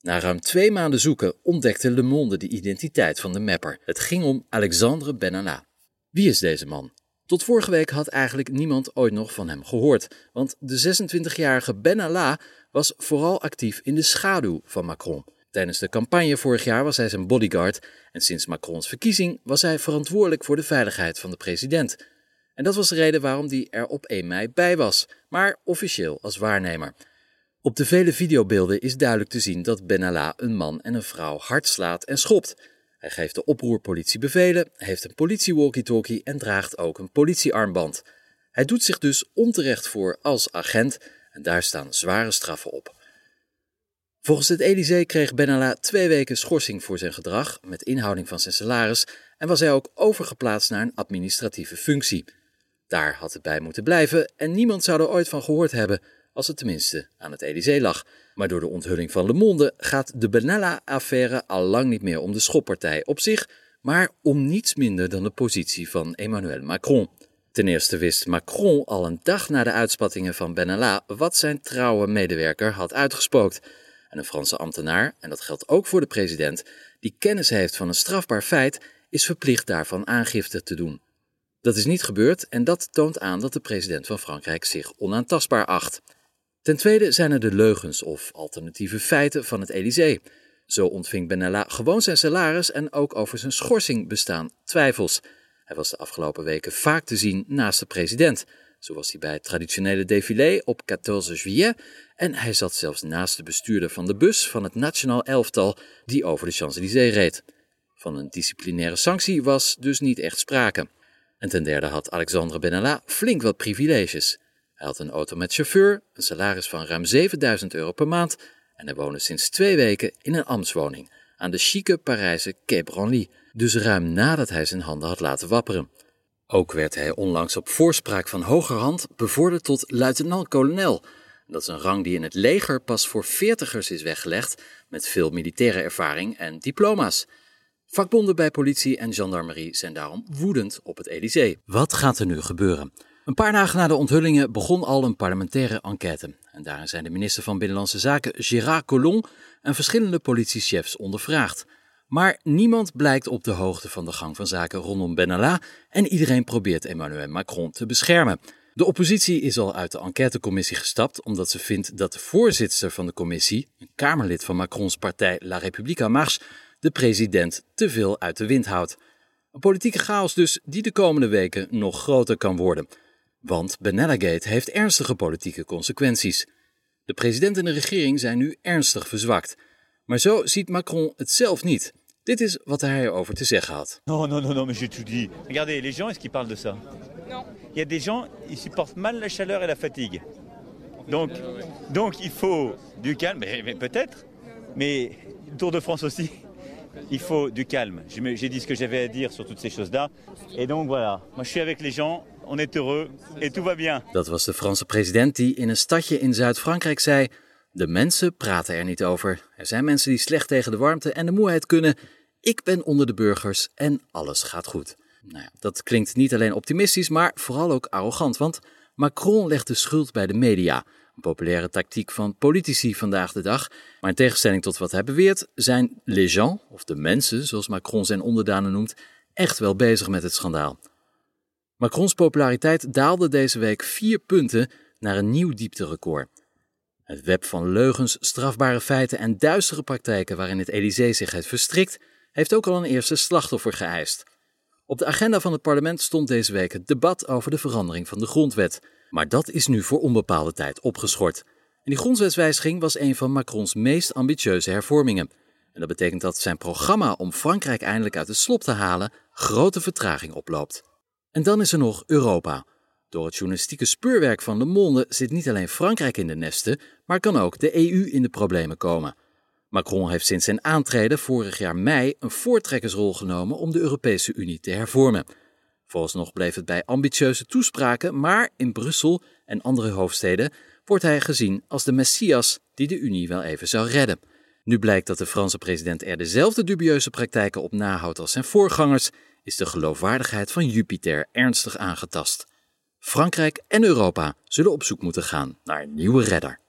Na 0.00 0.20
ruim 0.20 0.40
twee 0.40 0.70
maanden 0.70 1.00
zoeken 1.00 1.34
ontdekte 1.42 1.90
Le 1.90 2.02
Monde 2.02 2.36
de 2.36 2.48
identiteit 2.48 3.20
van 3.20 3.32
de 3.32 3.40
mapper. 3.40 3.78
Het 3.84 4.00
ging 4.00 4.24
om 4.24 4.46
Alexandre 4.48 5.14
Benalla. 5.14 5.66
Wie 6.10 6.28
is 6.28 6.38
deze 6.38 6.66
man? 6.66 6.92
Tot 7.26 7.44
vorige 7.44 7.70
week 7.70 7.90
had 7.90 8.08
eigenlijk 8.08 8.50
niemand 8.52 8.96
ooit 8.96 9.12
nog 9.12 9.34
van 9.34 9.48
hem 9.48 9.64
gehoord, 9.64 10.08
want 10.32 10.54
de 10.58 11.08
26-jarige 11.34 11.74
Benalla 11.74 12.40
was 12.70 12.92
vooral 12.96 13.40
actief 13.42 13.80
in 13.82 13.94
de 13.94 14.02
schaduw 14.02 14.60
van 14.64 14.84
Macron. 14.84 15.24
Tijdens 15.50 15.78
de 15.78 15.88
campagne 15.88 16.36
vorig 16.36 16.64
jaar 16.64 16.84
was 16.84 16.96
hij 16.96 17.08
zijn 17.08 17.26
bodyguard 17.26 17.86
en 18.12 18.20
sinds 18.20 18.46
Macrons 18.46 18.88
verkiezing 18.88 19.40
was 19.42 19.62
hij 19.62 19.78
verantwoordelijk 19.78 20.44
voor 20.44 20.56
de 20.56 20.62
veiligheid 20.62 21.18
van 21.18 21.30
de 21.30 21.36
president. 21.36 21.96
En 22.54 22.64
dat 22.64 22.74
was 22.74 22.88
de 22.88 22.94
reden 22.94 23.20
waarom 23.20 23.48
hij 23.48 23.66
er 23.70 23.86
op 23.86 24.06
1 24.06 24.26
mei 24.26 24.48
bij 24.48 24.76
was, 24.76 25.08
maar 25.28 25.56
officieel 25.64 26.18
als 26.20 26.36
waarnemer. 26.36 26.94
Op 27.60 27.76
de 27.76 27.86
vele 27.86 28.12
videobeelden 28.12 28.80
is 28.80 28.96
duidelijk 28.96 29.30
te 29.30 29.40
zien 29.40 29.62
dat 29.62 29.86
Benalla 29.86 30.32
een 30.36 30.56
man 30.56 30.80
en 30.80 30.94
een 30.94 31.02
vrouw 31.02 31.38
hard 31.38 31.68
slaat 31.68 32.04
en 32.04 32.18
schopt. 32.18 32.54
Hij 32.98 33.10
geeft 33.10 33.34
de 33.34 33.44
oproerpolitie 33.44 34.20
bevelen, 34.20 34.70
heeft 34.76 35.04
een 35.04 35.14
politie-walkie-talkie 35.14 36.20
en 36.24 36.38
draagt 36.38 36.78
ook 36.78 36.98
een 36.98 37.12
politiearmband. 37.12 38.02
Hij 38.50 38.64
doet 38.64 38.82
zich 38.82 38.98
dus 38.98 39.30
onterecht 39.34 39.88
voor 39.88 40.18
als 40.22 40.52
agent 40.52 40.98
en 41.38 41.44
daar 41.44 41.62
staan 41.62 41.94
zware 41.94 42.30
straffen 42.30 42.70
op. 42.70 42.94
Volgens 44.20 44.48
het 44.48 44.60
Elysée 44.60 45.04
kreeg 45.04 45.34
Benalla 45.34 45.74
twee 45.74 46.08
weken 46.08 46.36
schorsing 46.36 46.84
voor 46.84 46.98
zijn 46.98 47.12
gedrag 47.12 47.58
met 47.62 47.82
inhouding 47.82 48.28
van 48.28 48.40
zijn 48.40 48.54
salaris 48.54 49.06
en 49.36 49.48
was 49.48 49.60
hij 49.60 49.72
ook 49.72 49.90
overgeplaatst 49.94 50.70
naar 50.70 50.82
een 50.82 50.94
administratieve 50.94 51.76
functie. 51.76 52.24
Daar 52.86 53.14
had 53.14 53.32
het 53.32 53.42
bij 53.42 53.60
moeten 53.60 53.82
blijven 53.82 54.32
en 54.36 54.52
niemand 54.52 54.84
zou 54.84 55.00
er 55.00 55.08
ooit 55.08 55.28
van 55.28 55.42
gehoord 55.42 55.70
hebben 55.70 56.00
als 56.32 56.46
het 56.46 56.56
tenminste 56.56 57.08
aan 57.18 57.30
het 57.30 57.42
Elysée 57.42 57.80
lag. 57.80 58.06
Maar 58.34 58.48
door 58.48 58.60
de 58.60 58.68
onthulling 58.68 59.12
van 59.12 59.26
Le 59.26 59.32
Monde 59.32 59.74
gaat 59.76 60.20
de 60.20 60.28
Benalla-affaire 60.28 61.46
al 61.46 61.64
lang 61.64 61.88
niet 61.88 62.02
meer 62.02 62.20
om 62.20 62.32
de 62.32 62.40
schoppartij 62.40 63.04
op 63.04 63.20
zich, 63.20 63.48
maar 63.80 64.10
om 64.22 64.46
niets 64.46 64.74
minder 64.74 65.08
dan 65.08 65.22
de 65.22 65.30
positie 65.30 65.90
van 65.90 66.14
Emmanuel 66.14 66.62
Macron. 66.62 67.08
Ten 67.58 67.68
eerste 67.68 67.96
wist 67.96 68.26
Macron 68.26 68.84
al 68.84 69.06
een 69.06 69.20
dag 69.22 69.48
na 69.48 69.64
de 69.64 69.72
uitspattingen 69.72 70.34
van 70.34 70.54
Benalla 70.54 71.04
wat 71.06 71.36
zijn 71.36 71.60
trouwe 71.60 72.06
medewerker 72.06 72.72
had 72.72 72.94
uitgespookt. 72.94 73.60
En 74.08 74.18
een 74.18 74.24
Franse 74.24 74.56
ambtenaar, 74.56 75.14
en 75.20 75.30
dat 75.30 75.40
geldt 75.40 75.68
ook 75.68 75.86
voor 75.86 76.00
de 76.00 76.06
president, 76.06 76.64
die 77.00 77.14
kennis 77.18 77.48
heeft 77.48 77.76
van 77.76 77.88
een 77.88 77.94
strafbaar 77.94 78.42
feit, 78.42 78.80
is 79.10 79.24
verplicht 79.24 79.66
daarvan 79.66 80.06
aangifte 80.06 80.62
te 80.62 80.74
doen. 80.74 81.00
Dat 81.60 81.76
is 81.76 81.84
niet 81.84 82.02
gebeurd 82.02 82.48
en 82.48 82.64
dat 82.64 82.88
toont 82.92 83.20
aan 83.20 83.40
dat 83.40 83.52
de 83.52 83.60
president 83.60 84.06
van 84.06 84.18
Frankrijk 84.18 84.64
zich 84.64 84.92
onaantastbaar 84.96 85.64
acht. 85.64 86.02
Ten 86.62 86.76
tweede 86.76 87.12
zijn 87.12 87.32
er 87.32 87.40
de 87.40 87.54
leugens 87.54 88.02
of 88.02 88.30
alternatieve 88.32 89.00
feiten 89.00 89.44
van 89.44 89.60
het 89.60 89.70
Elysée. 89.70 90.20
Zo 90.66 90.86
ontving 90.86 91.28
Benalla 91.28 91.64
gewoon 91.68 92.02
zijn 92.02 92.16
salaris 92.16 92.70
en 92.70 92.92
ook 92.92 93.16
over 93.16 93.38
zijn 93.38 93.52
schorsing 93.52 94.08
bestaan 94.08 94.50
twijfels. 94.64 95.20
Hij 95.68 95.76
was 95.76 95.90
de 95.90 95.96
afgelopen 95.96 96.44
weken 96.44 96.72
vaak 96.72 97.04
te 97.04 97.16
zien 97.16 97.44
naast 97.46 97.78
de 97.78 97.86
president. 97.86 98.44
Zo 98.78 98.94
was 98.94 99.10
hij 99.10 99.20
bij 99.20 99.32
het 99.32 99.44
traditionele 99.44 100.04
défilé 100.04 100.62
op 100.64 100.82
14 100.84 101.34
juillet 101.34 101.82
en 102.16 102.34
hij 102.34 102.52
zat 102.52 102.74
zelfs 102.74 103.02
naast 103.02 103.36
de 103.36 103.42
bestuurder 103.42 103.90
van 103.90 104.06
de 104.06 104.16
bus 104.16 104.48
van 104.48 104.62
het 104.62 104.74
nationaal 104.74 105.22
elftal 105.22 105.76
die 106.04 106.24
over 106.24 106.46
de 106.46 106.52
Champs-Élysées 106.52 107.14
reed. 107.14 107.42
Van 107.94 108.16
een 108.16 108.28
disciplinaire 108.28 108.96
sanctie 108.96 109.42
was 109.42 109.76
dus 109.78 110.00
niet 110.00 110.18
echt 110.18 110.38
sprake. 110.38 110.88
En 111.38 111.48
ten 111.48 111.62
derde 111.62 111.86
had 111.86 112.10
Alexandre 112.10 112.58
Benalla 112.58 113.02
flink 113.04 113.42
wat 113.42 113.56
privileges. 113.56 114.38
Hij 114.74 114.86
had 114.86 114.98
een 114.98 115.10
auto 115.10 115.36
met 115.36 115.54
chauffeur, 115.54 116.02
een 116.12 116.22
salaris 116.22 116.68
van 116.68 116.84
ruim 116.84 117.04
7000 117.04 117.74
euro 117.74 117.92
per 117.92 118.08
maand 118.08 118.36
en 118.76 118.86
hij 118.86 118.94
woonde 118.94 119.18
sinds 119.18 119.48
twee 119.48 119.76
weken 119.76 120.12
in 120.22 120.34
een 120.34 120.44
ambtswoning 120.44 121.10
aan 121.36 121.50
de 121.50 121.58
chique 121.58 121.98
Parijse 121.98 122.54
Quai 122.64 122.82
Branly, 122.82 123.28
dus 123.58 123.76
ruim 123.76 124.12
nadat 124.12 124.48
hij 124.48 124.64
zijn 124.64 124.80
handen 124.80 125.08
had 125.08 125.20
laten 125.20 125.48
wapperen. 125.48 125.90
Ook 126.46 126.72
werd 126.72 126.94
hij 126.94 127.14
onlangs 127.14 127.56
op 127.56 127.68
voorspraak 127.68 128.28
van 128.28 128.42
hogerhand 128.42 129.06
bevorderd 129.16 129.64
tot 129.64 129.84
luitenant-kolonel. 129.86 131.04
Dat 131.46 131.60
is 131.60 131.66
een 131.66 131.80
rang 131.80 132.04
die 132.04 132.14
in 132.14 132.22
het 132.22 132.34
leger 132.34 132.80
pas 132.80 133.08
voor 133.08 133.24
veertigers 133.24 133.90
is 133.90 134.02
weggelegd, 134.02 134.62
met 134.88 135.08
veel 135.08 135.30
militaire 135.30 135.80
ervaring 135.80 136.36
en 136.36 136.58
diploma's. 136.58 137.26
Vakbonden 137.86 138.36
bij 138.36 138.50
politie 138.50 138.96
en 138.96 139.12
gendarmerie 139.12 139.76
zijn 139.76 139.92
daarom 139.92 140.26
woedend 140.30 140.80
op 140.82 140.96
het 140.96 141.06
Elysée. 141.06 141.58
Wat 141.64 141.92
gaat 141.92 142.18
er 142.18 142.26
nu 142.26 142.40
gebeuren? 142.40 142.92
Een 143.24 143.34
paar 143.34 143.52
dagen 143.52 143.78
na 143.78 143.86
de 143.86 143.94
onthullingen 143.94 144.52
begon 144.52 144.82
al 144.82 145.04
een 145.04 145.16
parlementaire 145.16 145.80
enquête. 145.80 146.34
En 146.52 146.62
daarin 146.62 146.88
zijn 146.88 147.04
de 147.04 147.10
minister 147.10 147.42
van 147.42 147.58
Binnenlandse 147.58 147.98
Zaken 147.98 148.32
Gérard 148.36 148.84
Collomb 148.84 149.28
en 149.62 149.74
verschillende 149.74 150.18
politiechefs 150.18 150.96
ondervraagd. 150.96 151.66
Maar 152.08 152.40
niemand 152.42 152.96
blijkt 152.96 153.26
op 153.26 153.44
de 153.44 153.50
hoogte 153.50 153.88
van 153.88 154.04
de 154.04 154.12
gang 154.12 154.36
van 154.36 154.46
zaken 154.46 154.78
rondom 154.78 155.14
Benalla 155.14 155.60
en 155.90 156.06
iedereen 156.06 156.44
probeert 156.44 156.84
Emmanuel 156.84 157.28
Macron 157.28 157.70
te 157.70 157.86
beschermen. 157.86 158.40
De 158.74 158.84
oppositie 158.84 159.40
is 159.40 159.58
al 159.58 159.74
uit 159.74 159.92
de 159.92 160.00
enquêtecommissie 160.00 160.76
gestapt 160.76 161.24
omdat 161.24 161.50
ze 161.50 161.58
vindt 161.58 161.96
dat 161.96 162.12
de 162.12 162.18
voorzitter 162.18 162.90
van 162.90 163.06
de 163.06 163.12
commissie, 163.12 163.68
een 163.78 163.90
Kamerlid 163.94 164.44
van 164.44 164.56
Macrons 164.56 164.96
partij 164.96 165.40
La 165.44 165.62
en 165.62 166.12
Marche, 166.12 166.40
de 166.80 166.90
president 166.90 167.64
te 167.74 167.90
veel 167.90 168.20
uit 168.20 168.36
de 168.36 168.46
wind 168.46 168.66
houdt. 168.66 168.96
Een 169.52 169.60
politieke 169.60 169.98
chaos 169.98 170.34
dus 170.34 170.60
die 170.64 170.82
de 170.82 170.92
komende 170.92 171.28
weken 171.28 171.66
nog 171.70 172.02
groter 172.02 172.36
kan 172.36 172.56
worden. 172.56 172.88
Want 173.40 173.76
Benalla-gate 173.80 174.48
heeft 174.48 174.70
ernstige 174.70 175.14
politieke 175.14 175.64
consequenties. 175.64 176.46
De 177.04 177.14
president 177.14 177.56
en 177.56 177.64
de 177.64 177.70
regering 177.70 178.20
zijn 178.20 178.38
nu 178.38 178.56
ernstig 178.62 179.08
verzwakt. 179.08 179.56
Maar 180.08 180.18
zo 180.18 180.46
ziet 180.46 180.68
Macron 180.68 181.12
het 181.16 181.30
zelf 181.30 181.64
niet. 181.64 181.92
Dit 182.22 182.40
is 182.40 182.58
wat 182.64 182.80
hij 182.80 183.02
erover 183.02 183.34
te 183.34 183.44
zeggen 183.44 183.74
had. 183.74 184.00
Non, 184.04 184.28
non, 184.28 184.42
non, 184.42 184.54
non, 184.54 184.66
mais 184.66 184.78
j'ai 184.78 184.88
tout 184.88 185.06
dit. 185.06 185.30
Regardez, 185.48 185.80
les 185.80 185.96
gens, 185.96 186.08
est-ce 186.08 186.18
qu'ils 186.18 186.30
parlent 186.30 186.48
de 186.48 186.56
ça 186.56 186.76
Non. 187.28 187.44
Il 187.72 187.78
y 187.78 187.82
a 187.82 187.84
des 187.84 188.02
gens, 188.02 188.26
ils 188.48 188.58
supportent 188.58 188.96
mal 188.96 189.18
la 189.18 189.28
chaleur 189.28 189.62
et 189.62 189.66
la 189.66 189.76
fatigue. 189.76 190.22
Donc, 191.08 191.30
donc 191.90 192.14
il 192.20 192.30
faut 192.30 192.74
du 193.02 193.16
calme, 193.16 193.38
mais, 193.38 193.62
mais 193.62 193.74
peut-être. 193.74 194.24
Mais 194.76 195.10
le 195.50 195.56
Tour 195.56 195.70
de 195.70 195.80
France 195.80 196.02
aussi. 196.02 196.30
Il 197.10 197.20
faut 197.20 197.50
du 197.50 197.66
calme. 197.66 198.02
J'ai 198.08 198.48
dit 198.48 198.60
ce 198.60 198.66
que 198.66 198.74
j'avais 198.74 199.04
à 199.04 199.08
dire 199.08 199.30
sur 199.30 199.44
toutes 199.44 199.60
ces 199.60 199.70
choses-là. 199.70 200.08
Et 200.56 200.66
donc 200.66 200.86
voilà, 200.86 201.20
moi 201.34 201.44
je 201.44 201.50
suis 201.50 201.60
avec 201.60 201.80
les 201.80 201.90
gens, 201.90 202.24
on 202.46 202.56
est 202.58 202.76
heureux 202.76 203.08
et 203.40 203.50
tout 203.50 203.62
va 203.62 203.74
bien. 203.74 204.02
Dat 204.12 204.28
was 204.28 204.44
de 204.44 204.52
Franse 204.52 204.84
president 204.84 205.36
die 205.36 205.54
in 205.54 205.68
een 205.68 205.76
stadje 205.76 206.18
in 206.18 206.34
Zuid-Frankrijk 206.34 207.00
zei: 207.00 207.28
De 207.78 207.86
mensen 207.86 208.36
praten 208.36 208.74
er 208.74 208.84
niet 208.84 209.04
over. 209.04 209.42
Er 209.56 209.66
zijn 209.66 209.84
mensen 209.84 210.10
die 210.10 210.18
slecht 210.18 210.48
tegen 210.48 210.70
de 210.70 210.76
warmte 210.76 211.12
en 211.12 211.26
de 211.26 211.32
moeheid 211.32 211.66
kunnen. 211.66 211.94
Ik 212.40 212.62
ben 212.62 212.84
onder 212.84 213.06
de 213.06 213.14
burgers 213.14 213.68
en 213.74 214.00
alles 214.10 214.42
gaat 214.42 214.66
goed. 214.66 214.96
Nou 215.22 215.42
ja, 215.42 215.50
dat 215.58 215.82
klinkt 215.82 216.16
niet 216.16 216.34
alleen 216.34 216.52
optimistisch, 216.52 217.08
maar 217.08 217.32
vooral 217.34 217.72
ook 217.72 217.86
arrogant, 217.86 218.36
want 218.36 218.58
Macron 218.94 219.48
legt 219.48 219.66
de 219.66 219.74
schuld 219.74 220.12
bij 220.12 220.26
de 220.26 220.34
media. 220.34 220.76
Een 221.14 221.20
populaire 221.20 221.68
tactiek 221.68 222.10
van 222.10 222.36
politici 222.36 222.94
vandaag 222.94 223.32
de 223.32 223.42
dag. 223.42 223.68
Maar 224.00 224.10
in 224.10 224.16
tegenstelling 224.16 224.62
tot 224.62 224.78
wat 224.78 224.92
hij 224.92 225.04
beweert, 225.04 225.46
zijn 225.54 226.00
les 226.04 226.32
gens, 226.32 226.60
of 226.70 226.84
de 226.84 226.96
mensen, 226.96 227.46
zoals 227.46 227.68
Macron 227.68 228.04
zijn 228.04 228.20
onderdanen 228.20 228.72
noemt, 228.72 228.94
echt 229.34 229.58
wel 229.58 229.76
bezig 229.76 230.08
met 230.08 230.22
het 230.22 230.34
schandaal. 230.34 230.78
Macrons 231.76 232.14
populariteit 232.14 232.94
daalde 232.94 233.28
deze 233.28 233.58
week 233.58 233.82
vier 233.82 234.18
punten 234.18 234.70
naar 234.98 235.16
een 235.16 235.30
nieuw 235.30 235.50
diepterecord. 235.54 236.28
Het 237.08 237.24
web 237.24 237.44
van 237.44 237.68
leugens, 237.68 238.16
strafbare 238.20 238.80
feiten 238.80 239.18
en 239.18 239.38
duistere 239.38 239.82
praktijken 239.82 240.36
waarin 240.36 240.58
het 240.58 240.68
Elysée 240.68 241.12
zich 241.12 241.30
heeft 241.30 241.46
verstrikt, 241.46 241.98
heeft 242.32 242.54
ook 242.54 242.66
al 242.66 242.76
een 242.76 242.84
eerste 242.84 243.16
slachtoffer 243.16 243.72
geëist. 243.72 244.24
Op 244.86 244.98
de 244.98 245.06
agenda 245.06 245.40
van 245.40 245.52
het 245.52 245.62
parlement 245.62 246.00
stond 246.00 246.28
deze 246.28 246.52
week 246.52 246.72
het 246.72 246.86
debat 246.86 247.28
over 247.28 247.50
de 247.50 247.58
verandering 247.58 248.08
van 248.08 248.18
de 248.18 248.26
grondwet. 248.26 248.80
Maar 249.10 249.28
dat 249.28 249.50
is 249.50 249.66
nu 249.66 249.82
voor 249.82 249.98
onbepaalde 249.98 250.52
tijd 250.52 250.80
opgeschort. 250.80 251.42
En 251.44 251.90
die 251.90 251.96
grondwetswijziging 251.96 252.80
was 252.80 252.98
een 252.98 253.16
van 253.16 253.32
Macrons 253.32 253.74
meest 253.74 254.14
ambitieuze 254.14 254.70
hervormingen. 254.70 255.30
En 255.72 255.80
dat 255.80 255.88
betekent 255.88 256.20
dat 256.20 256.38
zijn 256.38 256.58
programma 256.58 257.12
om 257.12 257.32
Frankrijk 257.32 257.82
eindelijk 257.82 258.16
uit 258.16 258.26
de 258.26 258.34
slop 258.34 258.62
te 258.62 258.70
halen 258.72 259.12
grote 259.30 259.80
vertraging 259.80 260.32
oploopt. 260.32 260.82
En 261.30 261.42
dan 261.42 261.60
is 261.60 261.72
er 261.72 261.78
nog 261.78 262.02
Europa. 262.06 262.64
Door 263.08 263.24
het 263.24 263.36
journalistieke 263.36 263.84
speurwerk 263.84 264.42
van 264.42 264.58
Le 264.58 264.64
Monde 264.64 265.06
zit 265.08 265.30
niet 265.30 265.48
alleen 265.48 265.68
Frankrijk 265.68 266.16
in 266.16 266.26
de 266.26 266.36
nesten, 266.36 266.80
maar 267.06 267.20
kan 267.20 267.36
ook 267.36 267.58
de 267.58 267.76
EU 267.76 268.10
in 268.10 268.22
de 268.22 268.28
problemen 268.28 268.76
komen. 268.76 269.14
Macron 269.68 270.10
heeft 270.10 270.26
sinds 270.26 270.44
zijn 270.44 270.64
aantreden 270.64 271.18
vorig 271.18 271.58
jaar 271.58 271.76
mei 271.76 272.14
een 272.18 272.30
voortrekkersrol 272.30 273.14
genomen 273.14 273.56
om 273.56 273.70
de 273.70 273.78
Europese 273.78 274.34
Unie 274.34 274.60
te 274.60 274.70
hervormen. 274.70 275.24
Vooralsnog 275.86 276.32
bleef 276.32 276.54
het 276.54 276.64
bij 276.64 276.82
ambitieuze 276.84 277.44
toespraken, 277.44 278.20
maar 278.20 278.50
in 278.56 278.72
Brussel 278.72 279.22
en 279.44 279.60
andere 279.60 279.90
hoofdsteden 279.90 280.52
wordt 280.84 281.02
hij 281.02 281.20
gezien 281.20 281.64
als 281.68 281.84
de 281.84 281.92
messias 281.92 282.58
die 282.74 282.86
de 282.86 282.98
Unie 282.98 283.28
wel 283.28 283.42
even 283.42 283.68
zou 283.68 283.88
redden. 283.88 284.20
Nu 284.64 284.78
blijkt 284.78 285.06
dat 285.06 285.18
de 285.18 285.26
Franse 285.26 285.58
president 285.58 286.04
er 286.04 286.16
dezelfde 286.16 286.64
dubieuze 286.64 287.10
praktijken 287.10 287.62
op 287.62 287.72
nahoudt 287.72 288.18
als 288.18 288.32
zijn 288.32 288.44
voorgangers, 288.44 289.10
is 289.42 289.56
de 289.56 289.66
geloofwaardigheid 289.66 290.52
van 290.52 290.66
Jupiter 290.66 291.26
ernstig 291.32 291.76
aangetast. 291.76 292.46
Frankrijk 292.98 293.62
en 293.68 293.84
Europa 293.84 294.34
zullen 294.44 294.72
op 294.72 294.82
zoek 294.82 295.02
moeten 295.02 295.22
gaan 295.22 295.58
naar 295.64 295.82
een 295.82 295.94
nieuwe 295.94 296.24
redder. 296.24 296.60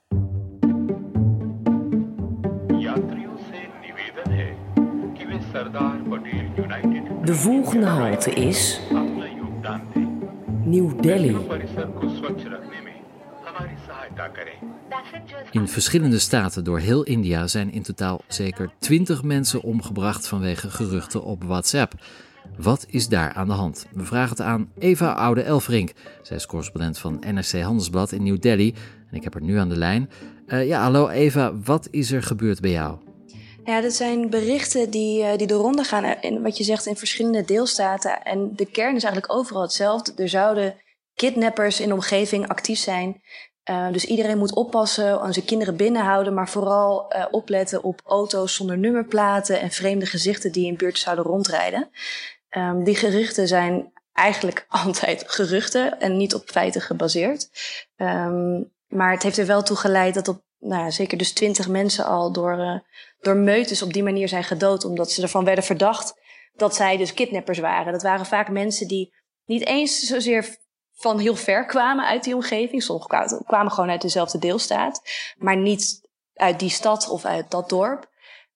De 7.24 7.34
volgende 7.34 7.86
halte 7.86 8.30
is 8.30 8.80
New 10.64 11.02
Delhi. 11.02 11.36
In 15.50 15.68
verschillende 15.68 16.18
staten 16.18 16.64
door 16.64 16.78
heel 16.78 17.02
India 17.02 17.46
zijn 17.46 17.72
in 17.72 17.82
totaal 17.82 18.20
zeker 18.28 18.70
20 18.78 19.22
mensen 19.22 19.62
omgebracht 19.62 20.26
vanwege 20.26 20.70
geruchten 20.70 21.22
op 21.22 21.44
WhatsApp. 21.44 21.94
Wat 22.56 22.86
is 22.88 23.08
daar 23.08 23.32
aan 23.32 23.46
de 23.46 23.52
hand? 23.52 23.86
We 23.92 24.04
vragen 24.04 24.30
het 24.30 24.40
aan 24.40 24.72
Eva 24.78 25.12
Oude 25.12 25.42
Elfrink. 25.42 25.92
Zij 26.22 26.36
is 26.36 26.46
correspondent 26.46 26.98
van 26.98 27.24
NRC 27.26 27.60
Handelsblad 27.60 28.12
in 28.12 28.22
New 28.22 28.40
Delhi. 28.40 28.74
En 29.10 29.16
ik 29.16 29.24
heb 29.24 29.32
haar 29.32 29.42
nu 29.42 29.56
aan 29.56 29.68
de 29.68 29.76
lijn. 29.76 30.10
Uh, 30.46 30.66
ja, 30.66 30.82
hallo 30.82 31.08
Eva, 31.08 31.56
wat 31.64 31.88
is 31.90 32.12
er 32.12 32.22
gebeurd 32.22 32.60
bij 32.60 32.70
jou? 32.70 32.98
Ja, 33.64 33.80
dat 33.80 33.92
zijn 33.92 34.30
berichten 34.30 34.90
die, 34.90 35.22
uh, 35.22 35.36
die 35.36 35.46
de 35.46 35.54
ronde 35.54 35.84
gaan, 35.84 36.04
in, 36.20 36.42
wat 36.42 36.56
je 36.56 36.64
zegt, 36.64 36.86
in 36.86 36.96
verschillende 36.96 37.44
deelstaten. 37.44 38.22
En 38.22 38.52
de 38.56 38.66
kern 38.66 38.96
is 38.96 39.04
eigenlijk 39.04 39.34
overal 39.34 39.62
hetzelfde. 39.62 40.22
Er 40.22 40.28
zouden 40.28 40.74
kidnappers 41.14 41.80
in 41.80 41.88
de 41.88 41.94
omgeving 41.94 42.48
actief 42.48 42.78
zijn. 42.78 43.22
Dus 43.92 44.04
iedereen 44.04 44.38
moet 44.38 44.54
oppassen, 44.54 45.20
aan 45.20 45.32
zijn 45.32 45.44
kinderen 45.44 45.76
binnenhouden, 45.76 46.34
maar 46.34 46.48
vooral 46.48 47.12
opletten 47.30 47.82
op 47.82 48.00
auto's 48.04 48.54
zonder 48.54 48.78
nummerplaten 48.78 49.60
en 49.60 49.70
vreemde 49.70 50.06
gezichten 50.06 50.52
die 50.52 50.66
in 50.66 50.76
buurt 50.76 50.98
zouden 50.98 51.24
rondrijden. 51.24 51.90
Um, 52.50 52.84
die 52.84 52.96
gerichten 52.96 53.48
zijn 53.48 53.92
eigenlijk 54.12 54.66
altijd 54.84 55.24
geruchten 55.26 56.00
en 56.00 56.16
niet 56.16 56.34
op 56.34 56.50
feiten 56.50 56.80
gebaseerd. 56.80 57.50
Um, 57.96 58.72
maar 58.88 59.10
het 59.10 59.22
heeft 59.22 59.38
er 59.38 59.46
wel 59.46 59.62
toe 59.62 59.76
geleid 59.76 60.14
dat 60.14 60.28
op, 60.28 60.42
nou 60.58 60.90
zeker 60.90 61.18
dus 61.18 61.32
twintig 61.32 61.68
mensen 61.68 62.04
al 62.04 62.32
door, 62.32 62.58
uh, 62.58 62.78
door 63.20 63.36
meutes 63.36 63.82
op 63.82 63.92
die 63.92 64.02
manier 64.02 64.28
zijn 64.28 64.44
gedood, 64.44 64.84
omdat 64.84 65.12
ze 65.12 65.22
ervan 65.22 65.44
werden 65.44 65.64
verdacht 65.64 66.14
dat 66.52 66.74
zij 66.74 66.96
dus 66.96 67.14
kidnappers 67.14 67.58
waren. 67.58 67.92
Dat 67.92 68.02
waren 68.02 68.26
vaak 68.26 68.48
mensen 68.48 68.88
die 68.88 69.14
niet 69.44 69.66
eens 69.66 69.98
zozeer 69.98 70.58
van 70.94 71.18
heel 71.18 71.36
ver 71.36 71.66
kwamen 71.66 72.06
uit 72.06 72.24
die 72.24 72.34
omgeving. 72.34 72.82
Sommigen 72.82 73.44
kwamen 73.46 73.72
gewoon 73.72 73.90
uit 73.90 74.02
dezelfde 74.02 74.38
deelstaat, 74.38 75.02
maar 75.38 75.56
niet 75.56 76.08
uit 76.34 76.58
die 76.58 76.70
stad 76.70 77.08
of 77.08 77.24
uit 77.24 77.50
dat 77.50 77.68
dorp. 77.68 78.08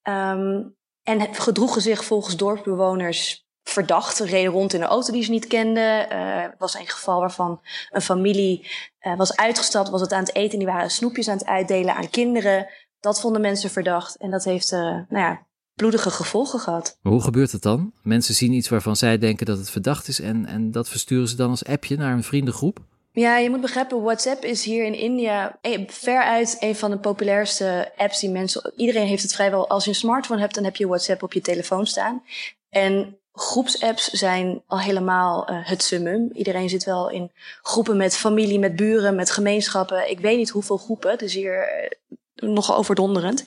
Um, 0.03 0.75
en 1.03 1.35
gedroegen 1.35 1.81
zich 1.81 2.05
volgens 2.05 2.35
dorpsbewoners 2.35 3.44
verdacht, 3.69 4.19
reden 4.19 4.51
rond 4.51 4.73
in 4.73 4.81
een 4.81 4.87
auto 4.87 5.11
die 5.11 5.23
ze 5.23 5.31
niet 5.31 5.47
kenden. 5.47 6.13
Uh, 6.13 6.43
was 6.57 6.75
een 6.75 6.87
geval 6.87 7.19
waarvan 7.19 7.61
een 7.89 8.01
familie 8.01 8.67
uh, 9.01 9.17
was 9.17 9.35
uitgestapt, 9.35 9.89
was 9.89 10.01
het 10.01 10.13
aan 10.13 10.23
het 10.23 10.35
eten. 10.35 10.57
Die 10.57 10.67
waren 10.67 10.89
snoepjes 10.89 11.27
aan 11.27 11.37
het 11.37 11.47
uitdelen 11.47 11.95
aan 11.95 12.09
kinderen. 12.09 12.67
Dat 12.99 13.21
vonden 13.21 13.41
mensen 13.41 13.69
verdacht. 13.69 14.17
En 14.17 14.31
dat 14.31 14.43
heeft 14.43 14.71
uh, 14.71 14.79
nou 14.79 15.05
ja, 15.09 15.45
bloedige 15.73 16.09
gevolgen 16.09 16.59
gehad. 16.59 16.97
Maar 17.01 17.13
hoe 17.13 17.21
gebeurt 17.21 17.51
het 17.51 17.61
dan? 17.61 17.93
Mensen 18.01 18.35
zien 18.35 18.53
iets 18.53 18.69
waarvan 18.69 18.95
zij 18.95 19.17
denken 19.17 19.45
dat 19.45 19.57
het 19.57 19.69
verdacht 19.69 20.07
is 20.07 20.19
en, 20.19 20.45
en 20.45 20.71
dat 20.71 20.89
versturen 20.89 21.27
ze 21.27 21.35
dan 21.35 21.49
als 21.49 21.65
appje 21.65 21.97
naar 21.97 22.13
een 22.13 22.23
vriendengroep? 22.23 22.79
Ja, 23.11 23.37
je 23.37 23.49
moet 23.49 23.61
begrijpen, 23.61 24.01
WhatsApp 24.01 24.43
is 24.43 24.63
hier 24.63 24.85
in 24.85 24.93
India 24.93 25.59
veruit 25.87 26.57
een 26.59 26.75
van 26.75 26.91
de 26.91 26.97
populairste 26.97 27.91
apps 27.97 28.19
die 28.19 28.29
mensen... 28.29 28.73
Iedereen 28.75 29.07
heeft 29.07 29.23
het 29.23 29.33
vrijwel, 29.33 29.69
als 29.69 29.83
je 29.83 29.89
een 29.89 29.95
smartphone 29.95 30.39
hebt, 30.39 30.55
dan 30.55 30.63
heb 30.63 30.75
je 30.75 30.87
WhatsApp 30.87 31.23
op 31.23 31.33
je 31.33 31.41
telefoon 31.41 31.87
staan. 31.87 32.23
En 32.69 33.19
groepsapps 33.35 34.09
zijn 34.09 34.63
al 34.67 34.79
helemaal 34.79 35.49
uh, 35.49 35.57
het 35.61 35.83
summum. 35.83 36.29
Iedereen 36.33 36.69
zit 36.69 36.83
wel 36.83 37.09
in 37.09 37.31
groepen 37.61 37.97
met 37.97 38.17
familie, 38.17 38.59
met 38.59 38.75
buren, 38.75 39.15
met 39.15 39.31
gemeenschappen. 39.31 40.09
Ik 40.09 40.19
weet 40.19 40.37
niet 40.37 40.49
hoeveel 40.49 40.77
groepen, 40.77 41.17
is 41.17 41.33
hier 41.33 41.89
uh, 42.35 42.49
nogal 42.49 42.77
overdonderend. 42.77 43.43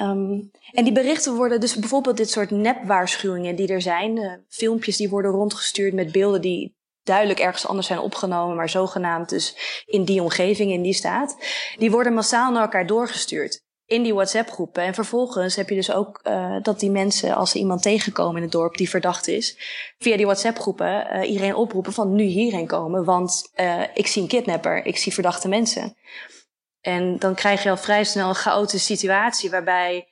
Um, 0.00 0.50
en 0.72 0.84
die 0.84 0.92
berichten 0.92 1.34
worden 1.34 1.60
dus 1.60 1.76
bijvoorbeeld 1.76 2.16
dit 2.16 2.30
soort 2.30 2.50
nepwaarschuwingen 2.50 3.56
die 3.56 3.68
er 3.68 3.82
zijn. 3.82 4.16
Uh, 4.16 4.32
filmpjes 4.48 4.96
die 4.96 5.08
worden 5.08 5.30
rondgestuurd 5.30 5.94
met 5.94 6.12
beelden 6.12 6.40
die 6.40 6.78
duidelijk 7.02 7.40
ergens 7.40 7.66
anders 7.66 7.86
zijn 7.86 7.98
opgenomen, 7.98 8.56
maar 8.56 8.68
zogenaamd 8.68 9.28
dus 9.28 9.56
in 9.86 10.04
die 10.04 10.22
omgeving, 10.22 10.70
in 10.70 10.82
die 10.82 10.94
staat. 10.94 11.36
Die 11.78 11.90
worden 11.90 12.14
massaal 12.14 12.52
naar 12.52 12.62
elkaar 12.62 12.86
doorgestuurd 12.86 13.64
in 13.90 14.02
die 14.02 14.14
WhatsApp-groepen. 14.14 14.82
En 14.82 14.94
vervolgens 14.94 15.56
heb 15.56 15.68
je 15.68 15.74
dus 15.74 15.92
ook 15.92 16.20
uh, 16.24 16.56
dat 16.62 16.80
die 16.80 16.90
mensen, 16.90 17.34
als 17.34 17.50
ze 17.50 17.58
iemand 17.58 17.82
tegenkomen 17.82 18.36
in 18.36 18.42
het 18.42 18.52
dorp 18.52 18.76
die 18.76 18.88
verdacht 18.88 19.28
is, 19.28 19.56
via 19.98 20.16
die 20.16 20.26
WhatsApp-groepen 20.26 21.16
uh, 21.16 21.30
iedereen 21.30 21.54
oproepen 21.54 21.92
van 21.92 22.14
nu 22.14 22.22
hierheen 22.22 22.66
komen, 22.66 23.04
want 23.04 23.50
uh, 23.56 23.82
ik 23.94 24.06
zie 24.06 24.22
een 24.22 24.28
kidnapper, 24.28 24.86
ik 24.86 24.96
zie 24.96 25.12
verdachte 25.12 25.48
mensen. 25.48 25.96
En 26.80 27.18
dan 27.18 27.34
krijg 27.34 27.62
je 27.62 27.70
al 27.70 27.76
vrij 27.76 28.04
snel 28.04 28.28
een 28.28 28.34
chaotische 28.34 28.94
situatie 28.94 29.50
waarbij 29.50 30.08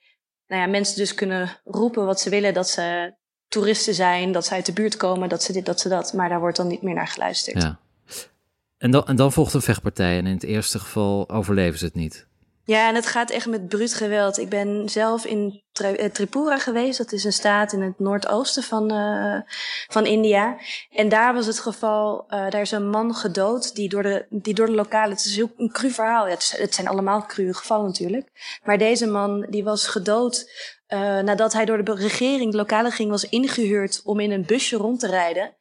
nou 0.46 0.62
ja, 0.62 0.68
mensen 0.68 0.96
dus 0.96 1.14
kunnen 1.14 1.60
roepen 1.64 2.06
wat 2.06 2.20
ze 2.20 2.30
willen, 2.30 2.54
dat 2.54 2.68
ze 2.68 3.14
toeristen 3.48 3.94
zijn, 3.94 4.32
dat 4.32 4.46
ze 4.46 4.54
uit 4.54 4.66
de 4.66 4.72
buurt 4.72 4.96
komen, 4.96 5.28
dat 5.28 5.42
ze 5.42 5.52
dit, 5.52 5.66
dat 5.66 5.80
ze 5.80 5.88
dat, 5.88 6.12
maar 6.12 6.28
daar 6.28 6.40
wordt 6.40 6.56
dan 6.56 6.66
niet 6.66 6.82
meer 6.82 6.94
naar 6.94 7.08
geluisterd. 7.08 7.62
Ja. 7.62 7.78
En 8.78 8.90
dan, 8.90 9.06
en 9.06 9.16
dan 9.16 9.32
volgt 9.32 9.54
een 9.54 9.62
vechtpartij 9.62 10.18
en 10.18 10.26
in 10.26 10.34
het 10.34 10.44
eerste 10.44 10.78
geval 10.78 11.28
overleven 11.28 11.78
ze 11.78 11.84
het 11.84 11.94
niet. 11.94 12.27
Ja, 12.68 12.88
en 12.88 12.94
het 12.94 13.06
gaat 13.06 13.30
echt 13.30 13.46
met 13.46 13.68
bruut 13.68 13.94
geweld. 13.94 14.38
Ik 14.38 14.48
ben 14.48 14.88
zelf 14.88 15.24
in 15.24 15.62
Tripura 16.12 16.58
geweest. 16.58 16.98
Dat 16.98 17.12
is 17.12 17.24
een 17.24 17.32
staat 17.32 17.72
in 17.72 17.82
het 17.82 17.98
noordoosten 17.98 18.62
van, 18.62 18.92
uh, 18.92 19.40
van 19.86 20.06
India. 20.06 20.58
En 20.90 21.08
daar 21.08 21.34
was 21.34 21.46
het 21.46 21.58
geval, 21.58 22.24
uh, 22.28 22.50
daar 22.50 22.60
is 22.60 22.70
een 22.70 22.90
man 22.90 23.14
gedood 23.14 23.74
die 23.74 23.88
door 23.88 24.02
de, 24.02 24.26
die 24.30 24.54
door 24.54 24.66
de 24.66 24.72
lokale... 24.72 25.10
Het 25.10 25.24
is 25.24 25.36
een 25.36 25.72
cru 25.72 25.90
verhaal. 25.90 26.26
Ja, 26.26 26.32
het, 26.32 26.54
het, 26.56 26.74
zijn 26.74 26.88
allemaal 26.88 27.26
cru 27.26 27.52
gevallen 27.52 27.86
natuurlijk. 27.86 28.58
Maar 28.64 28.78
deze 28.78 29.06
man 29.06 29.46
die 29.50 29.64
was 29.64 29.86
gedood 29.86 30.50
nadat 31.24 31.52
hij 31.52 31.64
door 31.64 31.84
de 31.84 31.94
regering, 31.94 32.50
de 32.50 32.56
lokale 32.56 32.90
ging, 32.90 33.10
was 33.10 33.28
ingehuurd 33.28 34.00
om 34.04 34.20
in 34.20 34.30
een 34.30 34.46
busje 34.46 34.76
rond 34.76 35.00
te 35.00 35.06
rijden. 35.06 35.56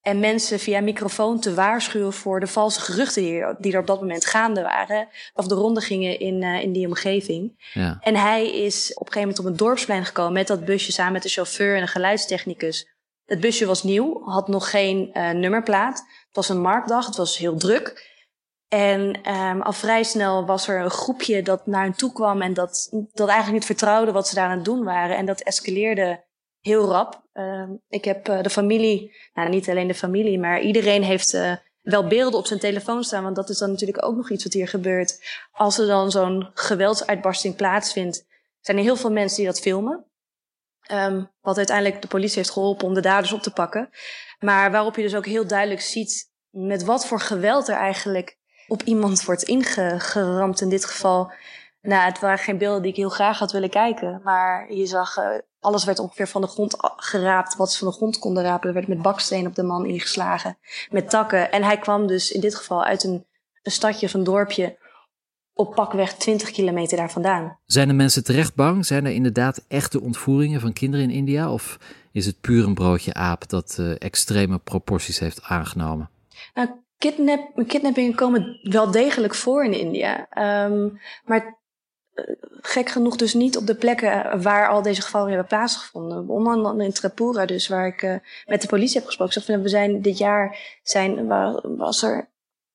En 0.00 0.20
mensen 0.20 0.58
via 0.58 0.80
microfoon 0.80 1.40
te 1.40 1.54
waarschuwen 1.54 2.12
voor 2.12 2.40
de 2.40 2.46
valse 2.46 2.80
geruchten 2.80 3.22
die 3.22 3.40
er, 3.40 3.56
die 3.58 3.72
er 3.72 3.80
op 3.80 3.86
dat 3.86 4.00
moment 4.00 4.26
gaande 4.26 4.62
waren. 4.62 5.08
Of 5.34 5.46
de 5.46 5.54
ronde 5.54 5.80
gingen 5.80 6.18
in, 6.18 6.42
uh, 6.42 6.62
in 6.62 6.72
die 6.72 6.86
omgeving. 6.86 7.70
Ja. 7.72 7.98
En 8.00 8.16
hij 8.16 8.50
is 8.50 8.94
op 8.94 9.06
een 9.06 9.12
gegeven 9.12 9.20
moment 9.20 9.38
op 9.38 9.44
een 9.44 9.66
dorpsplein 9.66 10.04
gekomen 10.04 10.32
met 10.32 10.46
dat 10.46 10.64
busje 10.64 10.92
samen 10.92 11.12
met 11.12 11.22
de 11.22 11.28
chauffeur 11.28 11.76
en 11.76 11.82
een 11.82 11.88
geluidstechnicus. 11.88 12.88
Het 13.24 13.40
busje 13.40 13.66
was 13.66 13.82
nieuw, 13.82 14.22
had 14.24 14.48
nog 14.48 14.70
geen 14.70 15.10
uh, 15.12 15.30
nummerplaat. 15.30 15.98
Het 15.98 16.36
was 16.36 16.48
een 16.48 16.60
marktdag, 16.60 17.06
het 17.06 17.16
was 17.16 17.38
heel 17.38 17.56
druk. 17.56 18.08
En 18.68 19.30
um, 19.34 19.62
al 19.62 19.72
vrij 19.72 20.02
snel 20.02 20.46
was 20.46 20.68
er 20.68 20.80
een 20.80 20.90
groepje 20.90 21.42
dat 21.42 21.66
naar 21.66 21.82
hen 21.82 21.96
toe 21.96 22.12
kwam 22.12 22.42
en 22.42 22.54
dat, 22.54 22.88
dat 23.12 23.28
eigenlijk 23.28 23.58
niet 23.58 23.78
vertrouwde 23.78 24.12
wat 24.12 24.28
ze 24.28 24.34
daar 24.34 24.48
aan 24.48 24.56
het 24.56 24.64
doen 24.64 24.84
waren. 24.84 25.16
En 25.16 25.26
dat 25.26 25.40
escaleerde 25.40 26.24
heel 26.60 26.88
rap. 26.88 27.22
Ehm, 27.32 27.70
ik 27.88 28.04
heb 28.04 28.24
de 28.24 28.50
familie, 28.50 29.16
nou 29.34 29.48
niet 29.48 29.68
alleen 29.68 29.88
de 29.88 29.94
familie, 29.94 30.38
maar 30.38 30.60
iedereen 30.60 31.02
heeft 31.02 31.36
wel 31.80 32.06
beelden 32.06 32.38
op 32.38 32.46
zijn 32.46 32.60
telefoon 32.60 33.04
staan. 33.04 33.22
Want 33.22 33.36
dat 33.36 33.48
is 33.48 33.58
dan 33.58 33.70
natuurlijk 33.70 34.04
ook 34.04 34.16
nog 34.16 34.30
iets 34.30 34.44
wat 34.44 34.52
hier 34.52 34.68
gebeurt. 34.68 35.18
Als 35.52 35.78
er 35.78 35.86
dan 35.86 36.10
zo'n 36.10 36.50
geweldsuitbarsting 36.54 37.56
plaatsvindt, 37.56 38.26
zijn 38.60 38.76
er 38.76 38.82
heel 38.82 38.96
veel 38.96 39.12
mensen 39.12 39.36
die 39.36 39.46
dat 39.46 39.60
filmen. 39.60 40.04
Um, 40.92 41.30
wat 41.40 41.56
uiteindelijk 41.56 42.02
de 42.02 42.08
politie 42.08 42.36
heeft 42.36 42.50
geholpen 42.50 42.86
om 42.86 42.94
de 42.94 43.00
daders 43.00 43.32
op 43.32 43.42
te 43.42 43.52
pakken. 43.52 43.90
Maar 44.38 44.70
waarop 44.70 44.96
je 44.96 45.02
dus 45.02 45.14
ook 45.14 45.26
heel 45.26 45.46
duidelijk 45.46 45.80
ziet 45.80 46.30
met 46.50 46.84
wat 46.84 47.06
voor 47.06 47.20
geweld 47.20 47.68
er 47.68 47.76
eigenlijk 47.76 48.38
op 48.68 48.82
iemand 48.82 49.24
wordt 49.24 49.42
ingeramd 49.42 50.60
in 50.60 50.68
dit 50.68 50.84
geval. 50.84 51.32
Nou, 51.80 52.04
het 52.04 52.18
waren 52.18 52.38
geen 52.38 52.58
beelden 52.58 52.82
die 52.82 52.90
ik 52.90 52.96
heel 52.96 53.08
graag 53.08 53.38
had 53.38 53.52
willen 53.52 53.70
kijken. 53.70 54.20
Maar 54.24 54.72
je 54.72 54.86
zag, 54.86 55.16
uh, 55.16 55.38
alles 55.60 55.84
werd 55.84 55.98
ongeveer 55.98 56.28
van 56.28 56.40
de 56.40 56.46
grond 56.46 56.74
geraapt. 56.96 57.56
Wat 57.56 57.72
ze 57.72 57.78
van 57.78 57.88
de 57.88 57.94
grond 57.94 58.18
konden 58.18 58.42
rapen. 58.42 58.68
Er 58.68 58.74
werd 58.74 58.88
met 58.88 59.02
baksteen 59.02 59.46
op 59.46 59.54
de 59.54 59.62
man 59.62 59.86
ingeslagen. 59.86 60.58
Met 60.90 61.10
takken. 61.10 61.52
En 61.52 61.62
hij 61.62 61.78
kwam 61.78 62.06
dus 62.06 62.32
in 62.32 62.40
dit 62.40 62.54
geval 62.54 62.84
uit 62.84 63.04
een, 63.04 63.26
een 63.62 63.72
stadje 63.72 64.06
of 64.06 64.14
een 64.14 64.24
dorpje 64.24 64.78
op 65.54 65.74
pakweg 65.74 66.14
20 66.14 66.50
kilometer 66.50 66.96
daar 66.96 67.10
vandaan. 67.10 67.58
Zijn 67.66 67.88
de 67.88 67.94
mensen 67.94 68.24
terecht 68.24 68.54
bang? 68.54 68.86
Zijn 68.86 69.04
er 69.06 69.12
inderdaad 69.12 69.64
echte 69.68 70.00
ontvoeringen 70.00 70.60
van 70.60 70.72
kinderen 70.72 71.10
in 71.10 71.16
India? 71.16 71.52
Of 71.52 71.78
is 72.12 72.26
het 72.26 72.40
puur 72.40 72.64
een 72.64 72.74
broodje 72.74 73.14
aap 73.14 73.48
dat 73.48 73.76
uh, 73.80 73.94
extreme 73.98 74.58
proporties 74.58 75.18
heeft 75.18 75.42
aangenomen? 75.42 76.10
Nou, 76.54 76.68
kidnap, 76.98 77.62
kidnappingen 77.66 78.14
komen 78.14 78.58
wel 78.62 78.90
degelijk 78.90 79.34
voor 79.34 79.64
in 79.64 79.78
India. 79.78 80.28
Um, 80.64 81.00
maar 81.24 81.59
gek 82.60 82.88
genoeg 82.88 83.16
dus 83.16 83.34
niet 83.34 83.56
op 83.56 83.66
de 83.66 83.74
plekken 83.74 84.42
waar 84.42 84.68
al 84.68 84.82
deze 84.82 85.02
gevallen 85.02 85.28
hebben 85.28 85.46
plaatsgevonden. 85.46 86.28
Onder 86.28 86.52
andere 86.52 86.84
in 86.84 86.92
Tripura 86.92 87.46
dus, 87.46 87.68
waar 87.68 87.86
ik 87.86 88.02
uh, 88.02 88.14
met 88.46 88.62
de 88.62 88.68
politie 88.68 88.96
heb 88.96 89.06
gesproken. 89.06 89.36
Ik 89.36 89.42
zeg, 89.42 89.60
we 89.62 89.68
zijn 89.68 90.02
dit 90.02 90.18
jaar 90.18 90.78
zijn, 90.82 91.26
was 91.76 92.02
er 92.02 92.28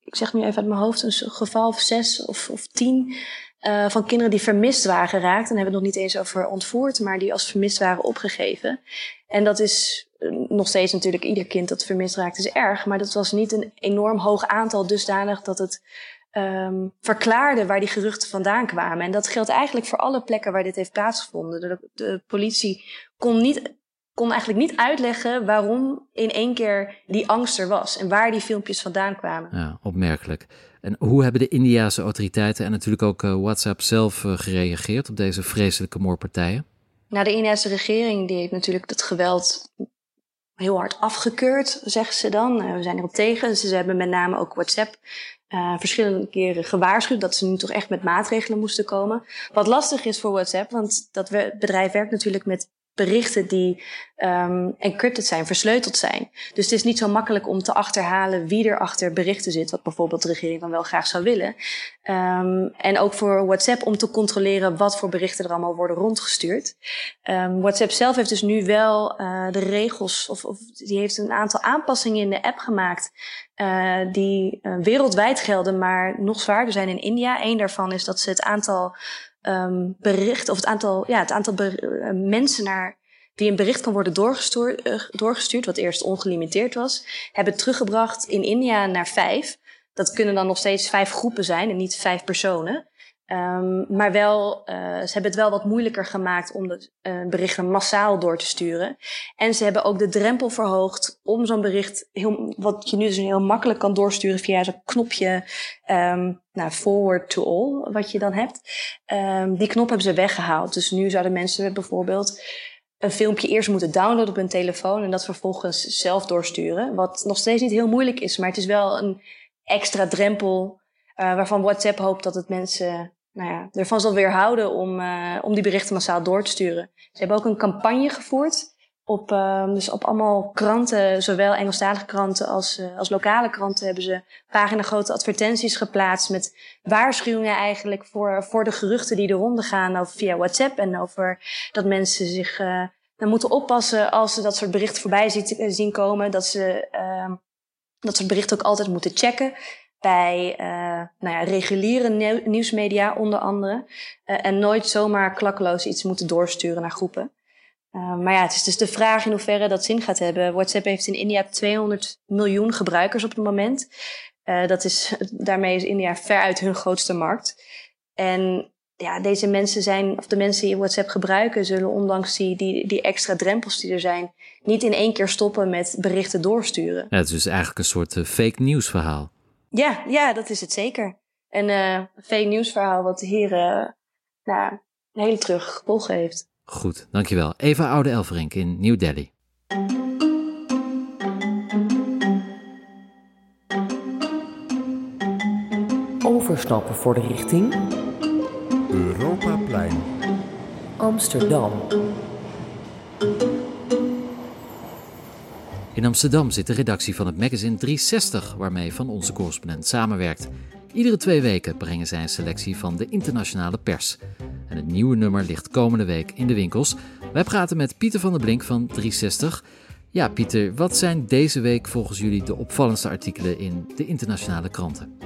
ik 0.06 0.16
zeg 0.16 0.32
nu 0.32 0.40
even 0.40 0.56
uit 0.56 0.66
mijn 0.66 0.80
hoofd, 0.80 1.02
een 1.02 1.30
geval 1.30 1.68
of 1.68 1.80
zes 1.80 2.24
of, 2.24 2.48
of 2.50 2.66
tien 2.66 3.16
uh, 3.60 3.88
van 3.88 4.06
kinderen 4.06 4.30
die 4.30 4.42
vermist 4.42 4.84
waren 4.84 5.08
geraakt. 5.08 5.50
En 5.50 5.56
hebben 5.56 5.72
we 5.72 5.78
het 5.78 5.84
nog 5.84 5.94
niet 5.94 5.96
eens 5.96 6.18
over 6.18 6.46
ontvoerd, 6.46 7.00
maar 7.00 7.18
die 7.18 7.32
als 7.32 7.50
vermist 7.50 7.78
waren 7.78 8.04
opgegeven. 8.04 8.80
En 9.26 9.44
dat 9.44 9.58
is 9.58 10.08
eh, 10.18 10.30
nog 10.48 10.68
steeds 10.68 10.92
natuurlijk 10.92 11.24
ieder 11.24 11.46
kind 11.46 11.68
dat 11.68 11.84
vermist 11.84 12.16
raakt 12.16 12.38
is 12.38 12.48
erg. 12.48 12.86
Maar 12.86 12.98
dat 12.98 13.12
was 13.12 13.32
niet 13.32 13.52
een 13.52 13.72
enorm 13.74 14.18
hoog 14.18 14.46
aantal 14.46 14.86
dusdanig 14.86 15.42
dat 15.42 15.58
het 15.58 15.82
um, 16.36 16.92
verklaarde 17.00 17.66
waar 17.66 17.80
die 17.80 17.88
geruchten 17.88 18.28
vandaan 18.28 18.66
kwamen. 18.66 19.04
En 19.04 19.10
dat 19.10 19.28
geldt 19.28 19.48
eigenlijk 19.48 19.86
voor 19.86 19.98
alle 19.98 20.22
plekken 20.22 20.52
waar 20.52 20.62
dit 20.62 20.76
heeft 20.76 20.92
plaatsgevonden. 20.92 21.60
De, 21.60 21.88
de 21.94 22.22
politie 22.26 22.84
kon 23.16 23.40
niet 23.40 23.74
kon 24.14 24.30
eigenlijk 24.30 24.60
niet 24.60 24.76
uitleggen 24.76 25.46
waarom 25.46 26.08
in 26.12 26.30
één 26.30 26.54
keer 26.54 27.02
die 27.06 27.28
angst 27.28 27.58
er 27.58 27.68
was 27.68 27.98
en 27.98 28.08
waar 28.08 28.30
die 28.30 28.40
filmpjes 28.40 28.82
vandaan 28.82 29.16
kwamen. 29.16 29.50
Ja, 29.52 29.78
opmerkelijk. 29.82 30.46
En 30.80 30.96
hoe 30.98 31.22
hebben 31.22 31.40
de 31.40 31.48
Indiase 31.48 32.02
autoriteiten 32.02 32.64
en 32.64 32.70
natuurlijk 32.70 33.02
ook 33.02 33.22
uh, 33.22 33.34
WhatsApp 33.40 33.80
zelf 33.80 34.24
uh, 34.24 34.32
gereageerd 34.36 35.08
op 35.08 35.16
deze 35.16 35.42
vreselijke 35.42 35.98
moordpartijen? 35.98 36.66
Nou, 37.08 37.24
de 37.24 37.32
Indiase 37.32 37.68
regering 37.68 38.28
die 38.28 38.36
heeft 38.36 38.52
natuurlijk 38.52 38.88
dat 38.88 39.02
geweld 39.02 39.72
heel 40.56 40.76
hard 40.76 41.00
afgekeurd, 41.00 41.80
zeggen 41.84 42.14
ze 42.14 42.28
dan. 42.28 42.64
Uh, 42.64 42.74
we 42.74 42.82
zijn 42.82 42.98
erop 42.98 43.12
tegen. 43.12 43.56
Ze 43.56 43.74
hebben 43.74 43.96
met 43.96 44.08
name 44.08 44.38
ook 44.38 44.54
WhatsApp 44.54 44.96
uh, 45.48 45.78
verschillende 45.78 46.28
keren 46.28 46.64
gewaarschuwd 46.64 47.20
dat 47.20 47.34
ze 47.34 47.46
nu 47.46 47.56
toch 47.56 47.70
echt 47.70 47.88
met 47.88 48.02
maatregelen 48.02 48.58
moesten 48.58 48.84
komen. 48.84 49.22
Wat 49.52 49.66
lastig 49.66 50.04
is 50.04 50.20
voor 50.20 50.32
WhatsApp, 50.32 50.70
want 50.70 51.08
dat 51.12 51.30
bedrijf 51.30 51.92
werkt 51.92 52.10
natuurlijk 52.10 52.46
met 52.46 52.68
berichten 52.96 53.48
die 53.48 53.82
um, 54.16 54.74
encrypted 54.78 55.26
zijn, 55.26 55.46
versleuteld 55.46 55.96
zijn. 55.96 56.30
Dus 56.54 56.64
het 56.64 56.74
is 56.74 56.82
niet 56.82 56.98
zo 56.98 57.08
makkelijk 57.08 57.48
om 57.48 57.62
te 57.62 57.74
achterhalen 57.74 58.46
wie 58.46 58.68
er 58.68 58.78
achter 58.78 59.12
berichten 59.12 59.52
zit, 59.52 59.70
wat 59.70 59.82
bijvoorbeeld 59.82 60.22
de 60.22 60.28
regering 60.28 60.60
dan 60.60 60.70
wel 60.70 60.82
graag 60.82 61.06
zou 61.06 61.24
willen. 61.24 61.54
Um, 62.04 62.72
en 62.76 62.98
ook 62.98 63.12
voor 63.12 63.46
WhatsApp 63.46 63.86
om 63.86 63.96
te 63.96 64.10
controleren 64.10 64.76
wat 64.76 64.98
voor 64.98 65.08
berichten 65.08 65.44
er 65.44 65.50
allemaal 65.50 65.74
worden 65.74 65.96
rondgestuurd. 65.96 66.76
Um, 67.24 67.60
WhatsApp 67.60 67.90
zelf 67.90 68.16
heeft 68.16 68.28
dus 68.28 68.42
nu 68.42 68.64
wel 68.64 69.20
uh, 69.20 69.50
de 69.50 69.58
regels, 69.58 70.28
of, 70.28 70.44
of 70.44 70.58
die 70.74 70.98
heeft 70.98 71.18
een 71.18 71.32
aantal 71.32 71.60
aanpassingen 71.62 72.20
in 72.20 72.30
de 72.30 72.42
app 72.42 72.58
gemaakt. 72.58 73.10
Uh, 73.56 74.12
die 74.12 74.58
uh, 74.62 74.76
wereldwijd 74.82 75.40
gelden, 75.40 75.78
maar 75.78 76.14
nog 76.20 76.40
zwaarder 76.40 76.72
zijn 76.72 76.88
in 76.88 77.00
India. 77.00 77.42
Eén 77.42 77.58
daarvan 77.58 77.92
is 77.92 78.04
dat 78.04 78.20
ze 78.20 78.30
het 78.30 78.42
aantal 78.42 78.96
um, 79.48 79.96
bericht, 79.98 80.48
of 80.48 80.56
het 80.56 80.66
aantal, 80.66 81.04
ja, 81.06 81.18
het 81.18 81.30
aantal 81.30 81.54
uh, 81.60 82.10
mensen 82.12 82.64
naar 82.64 82.96
wie 83.34 83.50
een 83.50 83.56
bericht 83.56 83.80
kan 83.80 83.92
worden 83.92 84.14
doorgestuurd, 84.14 84.86
uh, 84.86 85.02
doorgestuurd, 85.10 85.66
wat 85.66 85.76
eerst 85.76 86.02
ongelimiteerd 86.02 86.74
was, 86.74 87.06
hebben 87.32 87.56
teruggebracht 87.56 88.24
in 88.24 88.42
India 88.42 88.86
naar 88.86 89.08
vijf. 89.08 89.58
Dat 89.94 90.12
kunnen 90.12 90.34
dan 90.34 90.46
nog 90.46 90.58
steeds 90.58 90.88
vijf 90.88 91.10
groepen 91.10 91.44
zijn 91.44 91.70
en 91.70 91.76
niet 91.76 91.96
vijf 91.96 92.24
personen. 92.24 92.86
Um, 93.32 93.86
maar 93.88 94.12
wel, 94.12 94.62
uh, 94.70 94.74
ze 94.76 95.12
hebben 95.12 95.30
het 95.30 95.34
wel 95.34 95.50
wat 95.50 95.64
moeilijker 95.64 96.06
gemaakt 96.06 96.52
om 96.52 96.68
de 96.68 96.90
uh, 97.02 97.28
berichten 97.28 97.70
massaal 97.70 98.18
door 98.18 98.38
te 98.38 98.46
sturen. 98.46 98.96
En 99.36 99.54
ze 99.54 99.64
hebben 99.64 99.84
ook 99.84 99.98
de 99.98 100.08
drempel 100.08 100.48
verhoogd 100.48 101.20
om 101.22 101.46
zo'n 101.46 101.60
bericht, 101.60 102.08
heel, 102.12 102.54
wat 102.56 102.90
je 102.90 102.96
nu 102.96 103.06
dus 103.06 103.16
heel 103.16 103.40
makkelijk 103.40 103.78
kan 103.78 103.94
doorsturen 103.94 104.38
via 104.38 104.64
zo'n 104.64 104.82
knopje, 104.84 105.44
um, 105.90 106.42
nou, 106.52 106.70
forward 106.70 107.30
to 107.30 107.44
all, 107.44 107.92
wat 107.92 108.10
je 108.10 108.18
dan 108.18 108.32
hebt. 108.32 108.60
Um, 109.12 109.56
die 109.56 109.68
knop 109.68 109.88
hebben 109.88 110.06
ze 110.06 110.14
weggehaald. 110.14 110.74
Dus 110.74 110.90
nu 110.90 111.10
zouden 111.10 111.32
mensen 111.32 111.72
bijvoorbeeld 111.72 112.42
een 112.98 113.10
filmpje 113.10 113.48
eerst 113.48 113.68
moeten 113.68 113.92
downloaden 113.92 114.28
op 114.28 114.36
hun 114.36 114.48
telefoon 114.48 115.02
en 115.02 115.10
dat 115.10 115.24
vervolgens 115.24 115.82
zelf 115.82 116.26
doorsturen. 116.26 116.94
Wat 116.94 117.24
nog 117.24 117.36
steeds 117.36 117.62
niet 117.62 117.70
heel 117.70 117.88
moeilijk 117.88 118.20
is, 118.20 118.36
maar 118.36 118.48
het 118.48 118.58
is 118.58 118.66
wel 118.66 118.98
een 118.98 119.22
extra 119.64 120.08
drempel 120.08 120.80
uh, 121.16 121.34
waarvan 121.34 121.62
WhatsApp 121.62 121.98
hoopt 121.98 122.22
dat 122.22 122.34
het 122.34 122.48
mensen 122.48 123.15
nou 123.36 123.50
ja, 123.50 123.68
ervan 123.72 124.00
zal 124.00 124.14
weerhouden 124.14 124.70
om, 124.70 125.00
uh, 125.00 125.38
om 125.42 125.54
die 125.54 125.62
berichten 125.62 125.94
massaal 125.94 126.22
door 126.22 126.42
te 126.42 126.50
sturen. 126.50 126.90
Ze 126.94 127.18
hebben 127.18 127.36
ook 127.36 127.44
een 127.44 127.56
campagne 127.56 128.08
gevoerd 128.08 128.74
op, 129.04 129.32
uh, 129.32 129.74
dus 129.74 129.90
op 129.90 130.04
allemaal 130.04 130.50
kranten, 130.50 131.22
zowel 131.22 131.54
Engelstalige 131.54 132.04
kranten 132.04 132.46
als, 132.46 132.78
uh, 132.78 132.98
als 132.98 133.08
lokale 133.08 133.50
kranten, 133.50 133.86
hebben 133.86 134.04
ze 134.04 134.22
pagina 134.48 134.82
grote 134.82 135.12
advertenties 135.12 135.76
geplaatst 135.76 136.30
met 136.30 136.58
waarschuwingen 136.82 137.56
eigenlijk 137.56 138.06
voor, 138.06 138.44
voor 138.44 138.64
de 138.64 138.72
geruchten 138.72 139.16
die 139.16 139.26
de 139.26 139.32
ronde 139.32 139.62
gaan 139.62 139.96
over, 139.96 140.16
via 140.16 140.36
WhatsApp 140.36 140.78
en 140.78 141.00
over 141.00 141.42
dat 141.72 141.84
mensen 141.84 142.26
zich 142.26 142.58
uh, 142.58 142.86
dan 143.16 143.28
moeten 143.28 143.50
oppassen 143.50 144.10
als 144.10 144.34
ze 144.34 144.42
dat 144.42 144.56
soort 144.56 144.70
berichten 144.70 145.00
voorbij 145.00 145.28
zien 145.70 145.92
komen, 145.92 146.30
dat 146.30 146.46
ze 146.46 146.88
uh, 146.92 147.36
dat 147.98 148.16
soort 148.16 148.28
berichten 148.28 148.58
ook 148.58 148.64
altijd 148.64 148.88
moeten 148.88 149.10
checken 149.14 149.54
bij 150.06 150.56
uh, 150.60 150.66
nou 151.20 151.36
ja, 151.36 151.42
reguliere 151.42 152.40
nieuwsmedia 152.44 153.14
onder 153.14 153.38
andere. 153.38 153.84
Uh, 154.26 154.36
en 154.46 154.58
nooit 154.58 154.86
zomaar 154.86 155.34
klakkeloos 155.34 155.86
iets 155.86 156.02
moeten 156.02 156.26
doorsturen 156.26 156.82
naar 156.82 156.90
groepen. 156.90 157.30
Uh, 157.92 158.16
maar 158.16 158.32
ja, 158.32 158.42
het 158.42 158.54
is 158.54 158.62
dus 158.62 158.76
de 158.76 158.86
vraag 158.86 159.24
in 159.24 159.30
hoeverre 159.30 159.68
dat 159.68 159.84
zin 159.84 160.00
gaat 160.00 160.18
hebben. 160.18 160.52
WhatsApp 160.52 160.84
heeft 160.84 161.06
in 161.06 161.14
India 161.14 161.44
200 161.50 162.18
miljoen 162.26 162.72
gebruikers 162.72 163.24
op 163.24 163.30
het 163.30 163.44
moment. 163.44 163.88
dat 164.66 164.84
is, 164.84 165.14
daarmee 165.30 165.76
is 165.76 165.84
India 165.84 166.16
veruit 166.16 166.58
hun 166.60 166.74
grootste 166.74 167.12
markt. 167.12 167.64
En 168.14 168.70
ja, 168.96 169.20
deze 169.20 169.46
mensen 169.46 169.82
zijn, 169.82 170.18
of 170.18 170.26
de 170.26 170.36
mensen 170.36 170.66
die 170.66 170.76
WhatsApp 170.76 171.08
gebruiken, 171.08 171.64
zullen 171.64 171.90
ondanks 171.90 172.36
die, 172.36 172.56
die, 172.56 172.86
die 172.86 173.02
extra 173.02 173.36
drempels 173.36 173.80
die 173.80 173.92
er 173.92 174.00
zijn, 174.00 174.32
niet 174.62 174.82
in 174.82 174.92
één 174.92 175.12
keer 175.12 175.28
stoppen 175.28 175.70
met 175.70 175.96
berichten 175.98 176.40
doorsturen. 176.40 177.06
Het 177.10 177.24
is 177.24 177.30
dus 177.30 177.46
eigenlijk 177.46 177.78
een 177.78 177.84
soort 177.84 178.18
fake 178.24 178.62
news 178.62 178.88
verhaal. 178.88 179.34
Ja, 179.76 180.02
ja, 180.08 180.32
dat 180.32 180.50
is 180.50 180.60
het 180.60 180.72
zeker. 180.72 181.18
Een 181.50 181.68
uh, 181.68 182.00
fake 182.22 182.44
nieuwsverhaal 182.44 183.02
wat 183.02 183.20
hier 183.20 183.52
uh, 183.52 183.86
nou, 184.44 184.72
een 185.12 185.22
hele 185.22 185.38
terug 185.38 185.76
gevolgen 185.76 186.14
heeft. 186.14 186.48
Goed, 186.64 187.08
dankjewel. 187.10 187.54
Eva 187.56 187.90
Oude 187.90 188.10
Elverink 188.10 188.54
in 188.54 188.80
New 188.80 188.98
Delhi. 188.98 189.30
Overstappen 196.24 196.94
voor 196.94 197.14
de 197.14 197.26
richting 197.26 197.74
Europaplein 198.90 200.02
Amsterdam. 200.96 201.72
In 205.96 206.04
Amsterdam 206.04 206.50
zit 206.50 206.66
de 206.66 206.72
redactie 206.72 207.14
van 207.14 207.26
het 207.26 207.38
magazine 207.38 207.76
360, 207.76 208.54
waarmee 208.54 208.94
van 208.94 209.08
onze 209.08 209.32
correspondent 209.32 209.86
samenwerkt. 209.86 210.48
Iedere 210.92 211.16
twee 211.16 211.42
weken 211.42 211.76
brengen 211.76 212.06
zij 212.06 212.22
een 212.22 212.28
selectie 212.28 212.76
van 212.76 212.96
de 212.96 213.06
internationale 213.08 213.78
pers. 213.78 214.18
En 214.68 214.76
het 214.76 214.86
nieuwe 214.86 215.16
nummer 215.16 215.44
ligt 215.44 215.68
komende 215.68 216.04
week 216.04 216.32
in 216.34 216.46
de 216.46 216.54
winkels. 216.54 216.96
Wij 217.32 217.44
praten 217.44 217.76
met 217.76 217.98
Pieter 217.98 218.20
van 218.20 218.32
der 218.32 218.40
Blink 218.40 218.62
van 218.62 218.86
360. 218.86 219.64
Ja, 220.10 220.28
Pieter, 220.28 220.74
wat 220.74 220.96
zijn 220.96 221.26
deze 221.26 221.60
week 221.60 221.88
volgens 221.88 222.18
jullie 222.18 222.42
de 222.42 222.56
opvallendste 222.56 223.08
artikelen 223.08 223.58
in 223.58 223.92
de 223.96 224.06
internationale 224.06 224.68
kranten? 224.68 225.18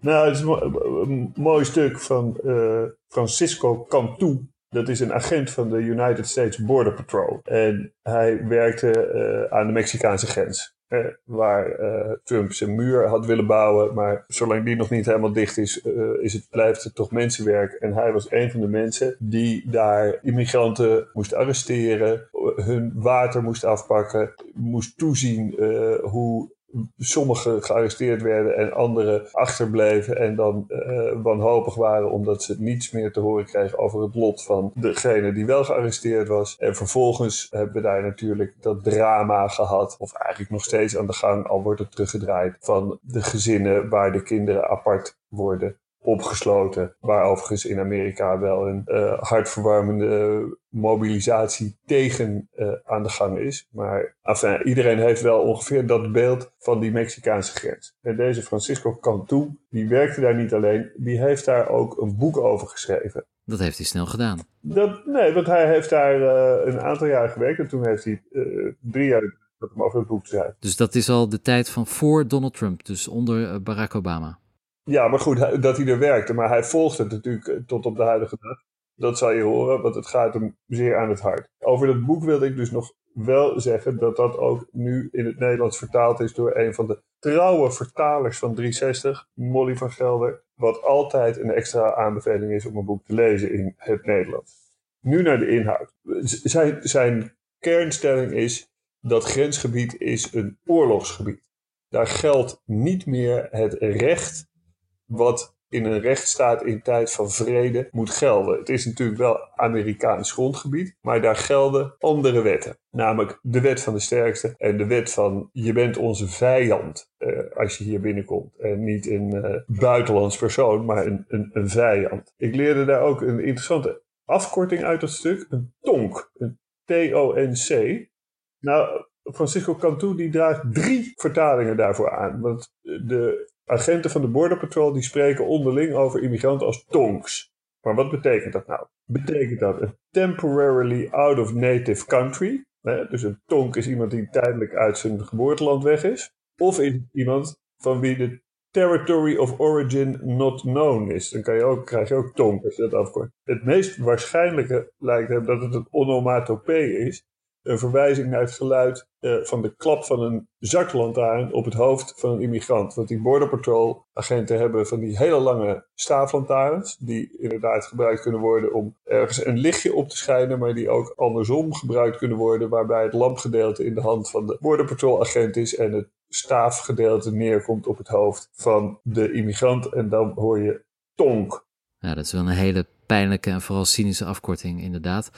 Nou, 0.00 0.26
het 0.26 0.36
is 0.36 0.42
een 0.42 1.32
mooi 1.36 1.64
stuk 1.64 2.00
van 2.00 2.38
uh, 2.44 2.82
Francisco 3.08 3.84
Cantu. 3.88 4.49
Dat 4.70 4.88
is 4.88 5.00
een 5.00 5.12
agent 5.12 5.50
van 5.50 5.68
de 5.68 5.76
United 5.76 6.26
States 6.26 6.58
Border 6.58 6.94
Patrol. 6.94 7.40
En 7.44 7.92
hij 8.02 8.46
werkte 8.46 9.10
uh, 9.14 9.58
aan 9.58 9.66
de 9.66 9.72
Mexicaanse 9.72 10.26
grens. 10.26 10.78
Uh, 10.88 11.06
waar 11.24 11.80
uh, 11.80 12.12
Trump 12.24 12.52
zijn 12.52 12.74
muur 12.74 13.06
had 13.06 13.26
willen 13.26 13.46
bouwen. 13.46 13.94
Maar 13.94 14.24
zolang 14.26 14.64
die 14.64 14.76
nog 14.76 14.90
niet 14.90 15.06
helemaal 15.06 15.32
dicht 15.32 15.58
is, 15.58 15.82
is 16.20 16.32
het, 16.32 16.46
blijft 16.50 16.84
het 16.84 16.94
toch 16.94 17.10
mensenwerk. 17.10 17.72
En 17.72 17.92
hij 17.92 18.12
was 18.12 18.30
een 18.30 18.50
van 18.50 18.60
de 18.60 18.68
mensen 18.68 19.16
die 19.18 19.70
daar 19.70 20.18
immigranten 20.22 21.08
moest 21.12 21.34
arresteren. 21.34 22.28
Hun 22.54 22.92
water 22.94 23.42
moest 23.42 23.64
afpakken. 23.64 24.34
Moest 24.54 24.98
toezien 24.98 25.54
hoe 26.02 26.50
sommigen 26.98 27.62
gearresteerd 27.62 28.22
werden 28.22 28.56
en 28.56 28.72
anderen 28.72 29.32
achterbleven 29.32 30.16
en 30.16 30.34
dan 30.36 30.66
uh, 30.68 31.12
wanhopig 31.22 31.74
waren 31.74 32.10
omdat 32.10 32.42
ze 32.42 32.56
niets 32.58 32.90
meer 32.90 33.12
te 33.12 33.20
horen 33.20 33.44
kregen 33.44 33.78
over 33.78 34.02
het 34.02 34.14
lot 34.14 34.42
van 34.42 34.72
degene 34.74 35.32
die 35.32 35.46
wel 35.46 35.64
gearresteerd 35.64 36.28
was. 36.28 36.56
En 36.58 36.76
vervolgens 36.76 37.46
hebben 37.50 37.74
we 37.74 37.80
daar 37.80 38.02
natuurlijk 38.02 38.54
dat 38.60 38.84
drama 38.84 39.48
gehad, 39.48 39.96
of 39.98 40.12
eigenlijk 40.12 40.50
nog 40.50 40.64
steeds 40.64 40.96
aan 40.96 41.06
de 41.06 41.12
gang, 41.12 41.46
al 41.46 41.62
wordt 41.62 41.80
het 41.80 41.90
teruggedraaid, 41.90 42.56
van 42.60 42.98
de 43.02 43.22
gezinnen 43.22 43.88
waar 43.88 44.12
de 44.12 44.22
kinderen 44.22 44.68
apart 44.68 45.16
worden 45.28 45.76
opgesloten. 46.02 46.94
Waar 47.00 47.24
overigens 47.24 47.64
in 47.64 47.78
Amerika 47.78 48.38
wel 48.38 48.68
een 48.68 48.82
uh, 48.86 49.18
hartverwarmende 49.18 50.58
mobilisatie 50.68 51.78
tegen 51.86 52.48
uh, 52.56 52.72
aan 52.84 53.02
de 53.02 53.08
gang 53.08 53.38
is. 53.38 53.68
Maar 53.70 54.16
enfin, 54.22 54.62
iedereen 54.62 54.98
heeft 54.98 55.22
wel 55.22 55.40
ongeveer 55.40 55.86
dat 55.86 56.12
beeld 56.12 56.52
van 56.58 56.80
die 56.80 56.90
Mexicaanse 56.90 57.52
grens. 57.52 57.96
En 58.02 58.16
deze 58.16 58.42
Francisco 58.42 58.98
Cantu, 59.00 59.58
die 59.70 59.88
werkte 59.88 60.20
daar 60.20 60.36
niet 60.36 60.54
alleen, 60.54 60.90
die 60.96 61.20
heeft 61.20 61.44
daar 61.44 61.68
ook 61.68 62.00
een 62.00 62.16
boek 62.16 62.36
over 62.36 62.68
geschreven. 62.68 63.24
Dat 63.44 63.58
heeft 63.58 63.76
hij 63.76 63.86
snel 63.86 64.06
gedaan. 64.06 64.38
Dat, 64.60 65.06
nee, 65.06 65.32
want 65.32 65.46
hij 65.46 65.66
heeft 65.66 65.90
daar 65.90 66.20
uh, 66.20 66.72
een 66.72 66.80
aantal 66.80 67.06
jaar 67.06 67.28
gewerkt 67.28 67.58
en 67.58 67.68
toen 67.68 67.86
heeft 67.86 68.04
hij 68.04 68.22
drie 68.80 69.08
jaar 69.08 69.38
dat 69.58 69.70
over 69.76 69.98
het 69.98 70.08
boek 70.08 70.26
schrijven. 70.26 70.56
Dus 70.58 70.76
dat 70.76 70.94
is 70.94 71.08
al 71.08 71.28
de 71.28 71.40
tijd 71.40 71.70
van 71.70 71.86
voor 71.86 72.28
Donald 72.28 72.54
Trump, 72.54 72.84
dus 72.84 73.08
onder 73.08 73.62
Barack 73.62 73.94
Obama. 73.94 74.38
Ja, 74.84 75.08
maar 75.08 75.20
goed, 75.20 75.62
dat 75.62 75.76
hij 75.76 75.86
er 75.86 75.98
werkte. 75.98 76.34
Maar 76.34 76.48
hij 76.48 76.64
volgt 76.64 76.98
het 76.98 77.10
natuurlijk 77.10 77.46
eh, 77.46 77.56
tot 77.66 77.86
op 77.86 77.96
de 77.96 78.02
huidige 78.02 78.36
dag. 78.40 78.58
Dat 78.94 79.18
zal 79.18 79.30
je 79.30 79.42
horen, 79.42 79.82
want 79.82 79.94
het 79.94 80.06
gaat 80.06 80.34
hem 80.34 80.56
zeer 80.66 80.96
aan 80.96 81.08
het 81.08 81.20
hart. 81.20 81.48
Over 81.58 81.86
dat 81.86 82.04
boek 82.04 82.24
wilde 82.24 82.46
ik 82.46 82.56
dus 82.56 82.70
nog 82.70 82.92
wel 83.12 83.60
zeggen 83.60 83.98
dat 83.98 84.16
dat 84.16 84.36
ook 84.36 84.68
nu 84.70 85.08
in 85.12 85.24
het 85.26 85.38
Nederlands 85.38 85.78
vertaald 85.78 86.20
is 86.20 86.34
door 86.34 86.56
een 86.56 86.74
van 86.74 86.86
de 86.86 87.02
trouwe 87.18 87.72
vertalers 87.72 88.38
van 88.38 88.54
360, 88.54 89.28
Molly 89.34 89.76
van 89.76 89.90
Gelder. 89.90 90.44
Wat 90.54 90.82
altijd 90.82 91.36
een 91.36 91.50
extra 91.50 91.94
aanbeveling 91.94 92.52
is 92.52 92.66
om 92.66 92.76
een 92.76 92.84
boek 92.84 93.04
te 93.04 93.14
lezen 93.14 93.52
in 93.52 93.74
het 93.76 94.06
Nederlands. 94.06 94.58
Nu 95.00 95.22
naar 95.22 95.38
de 95.38 95.48
inhoud. 95.48 95.94
Zijn, 96.22 96.78
zijn 96.82 97.36
kernstelling 97.58 98.32
is 98.32 98.72
dat 99.00 99.24
grensgebied 99.24 100.00
is 100.00 100.32
een 100.32 100.58
oorlogsgebied. 100.66 101.48
Daar 101.88 102.06
geldt 102.06 102.62
niet 102.64 103.06
meer 103.06 103.48
het 103.50 103.72
recht 103.72 104.49
wat 105.10 105.58
in 105.68 105.84
een 105.84 106.00
rechtsstaat 106.00 106.64
in 106.64 106.82
tijd 106.82 107.12
van 107.12 107.30
vrede 107.30 107.88
moet 107.90 108.10
gelden. 108.10 108.58
Het 108.58 108.68
is 108.68 108.86
natuurlijk 108.86 109.18
wel 109.18 109.48
Amerikaans 109.54 110.32
grondgebied, 110.32 110.96
maar 111.00 111.20
daar 111.20 111.36
gelden 111.36 111.94
andere 111.98 112.42
wetten. 112.42 112.78
Namelijk 112.90 113.38
de 113.42 113.60
wet 113.60 113.82
van 113.82 113.94
de 113.94 114.00
sterkste 114.00 114.54
en 114.56 114.76
de 114.76 114.86
wet 114.86 115.12
van 115.12 115.50
je 115.52 115.72
bent 115.72 115.96
onze 115.96 116.28
vijand 116.28 117.12
uh, 117.18 117.38
als 117.54 117.78
je 117.78 117.84
hier 117.84 118.00
binnenkomt. 118.00 118.56
En 118.58 118.84
niet 118.84 119.06
een 119.06 119.34
uh, 119.34 119.78
buitenlands 119.80 120.36
persoon, 120.36 120.84
maar 120.84 121.06
een, 121.06 121.24
een, 121.28 121.50
een 121.52 121.68
vijand. 121.68 122.34
Ik 122.36 122.54
leerde 122.54 122.84
daar 122.84 123.00
ook 123.00 123.20
een 123.20 123.38
interessante 123.38 124.02
afkorting 124.24 124.82
uit 124.82 125.00
dat 125.00 125.10
stuk. 125.10 125.46
Een 125.48 125.74
TONC. 125.80 126.30
Een 126.34 126.58
T-O-N-C. 126.84 128.08
Nou, 128.58 129.04
Francisco 129.22 129.74
Cantu 129.74 130.14
die 130.14 130.30
draagt 130.30 130.74
drie 130.74 131.12
vertalingen 131.16 131.76
daarvoor 131.76 132.10
aan. 132.10 132.40
Want 132.40 132.72
de 132.80 133.50
Agenten 133.70 134.10
van 134.10 134.20
de 134.20 134.28
Border 134.28 134.58
Patrol 134.58 134.92
die 134.92 135.02
spreken 135.02 135.46
onderling 135.46 135.94
over 135.94 136.22
immigranten 136.22 136.66
als 136.66 136.84
tonks. 136.84 137.52
Maar 137.80 137.94
wat 137.94 138.10
betekent 138.10 138.52
dat 138.52 138.66
nou? 138.66 138.86
Betekent 139.04 139.60
dat 139.60 139.80
een 139.80 139.96
temporarily 140.10 141.08
out 141.10 141.38
of 141.38 141.54
native 141.54 142.06
country? 142.06 142.64
Dus 142.82 143.22
een 143.22 143.40
tonk 143.46 143.76
is 143.76 143.88
iemand 143.88 144.10
die 144.10 144.28
tijdelijk 144.30 144.74
uit 144.74 144.98
zijn 144.98 145.24
geboorteland 145.24 145.82
weg 145.82 146.04
is. 146.04 146.32
Of 146.56 146.78
is 146.80 146.98
iemand 147.12 147.60
van 147.76 148.00
wie 148.00 148.16
de 148.16 148.42
territory 148.70 149.36
of 149.36 149.60
origin 149.60 150.20
not 150.22 150.60
known 150.60 151.10
is. 151.10 151.30
Dan 151.30 151.54
je 151.54 151.64
ook, 151.64 151.86
krijg 151.86 152.08
je 152.08 152.14
ook 152.14 152.34
tonk 152.34 152.64
als 152.64 152.76
je 152.76 152.82
dat 152.82 152.94
afkort. 152.94 153.30
Het 153.42 153.64
meest 153.64 153.96
waarschijnlijke 153.96 154.92
lijkt 154.98 155.28
hem 155.28 155.44
dat 155.44 155.62
het 155.62 155.74
een 155.74 155.88
onomatopee 155.90 156.98
is 156.98 157.24
een 157.62 157.78
verwijzing 157.78 158.30
naar 158.30 158.40
het 158.40 158.50
geluid 158.50 159.08
uh, 159.20 159.44
van 159.44 159.62
de 159.62 159.74
klap 159.76 160.04
van 160.04 160.20
een 160.20 160.48
zaklantaarn 160.58 161.52
op 161.52 161.64
het 161.64 161.74
hoofd 161.74 162.14
van 162.16 162.30
een 162.30 162.40
immigrant. 162.40 162.94
Want 162.94 163.08
die 163.08 163.20
Border 163.20 163.48
Patrol 163.48 164.06
agenten 164.12 164.58
hebben 164.58 164.86
van 164.86 165.00
die 165.00 165.18
hele 165.18 165.38
lange 165.38 165.86
staaflantaarns, 165.94 166.96
die 166.96 167.38
inderdaad 167.38 167.86
gebruikt 167.86 168.20
kunnen 168.20 168.40
worden 168.40 168.74
om 168.74 168.96
ergens 169.04 169.44
een 169.46 169.58
lichtje 169.58 169.94
op 169.94 170.08
te 170.08 170.16
schijnen, 170.16 170.58
maar 170.58 170.74
die 170.74 170.90
ook 170.90 171.12
andersom 171.16 171.74
gebruikt 171.74 172.16
kunnen 172.16 172.36
worden, 172.36 172.68
waarbij 172.68 173.02
het 173.02 173.12
lampgedeelte 173.12 173.84
in 173.84 173.94
de 173.94 174.00
hand 174.00 174.30
van 174.30 174.46
de 174.46 174.56
Border 174.60 174.86
Patrol 174.86 175.20
agent 175.20 175.56
is 175.56 175.76
en 175.76 175.92
het 175.92 176.08
staafgedeelte 176.28 177.32
neerkomt 177.32 177.86
op 177.86 177.98
het 177.98 178.08
hoofd 178.08 178.48
van 178.52 179.00
de 179.02 179.32
immigrant. 179.32 179.92
En 179.92 180.08
dan 180.08 180.32
hoor 180.34 180.60
je 180.60 180.84
tonk. 181.14 181.68
Ja, 181.98 182.14
dat 182.14 182.24
is 182.24 182.32
wel 182.32 182.40
een 182.40 182.48
hele 182.48 182.86
pijnlijke 183.06 183.50
en 183.50 183.60
vooral 183.60 183.84
cynische 183.84 184.24
afkorting, 184.24 184.82
inderdaad. 184.82 185.30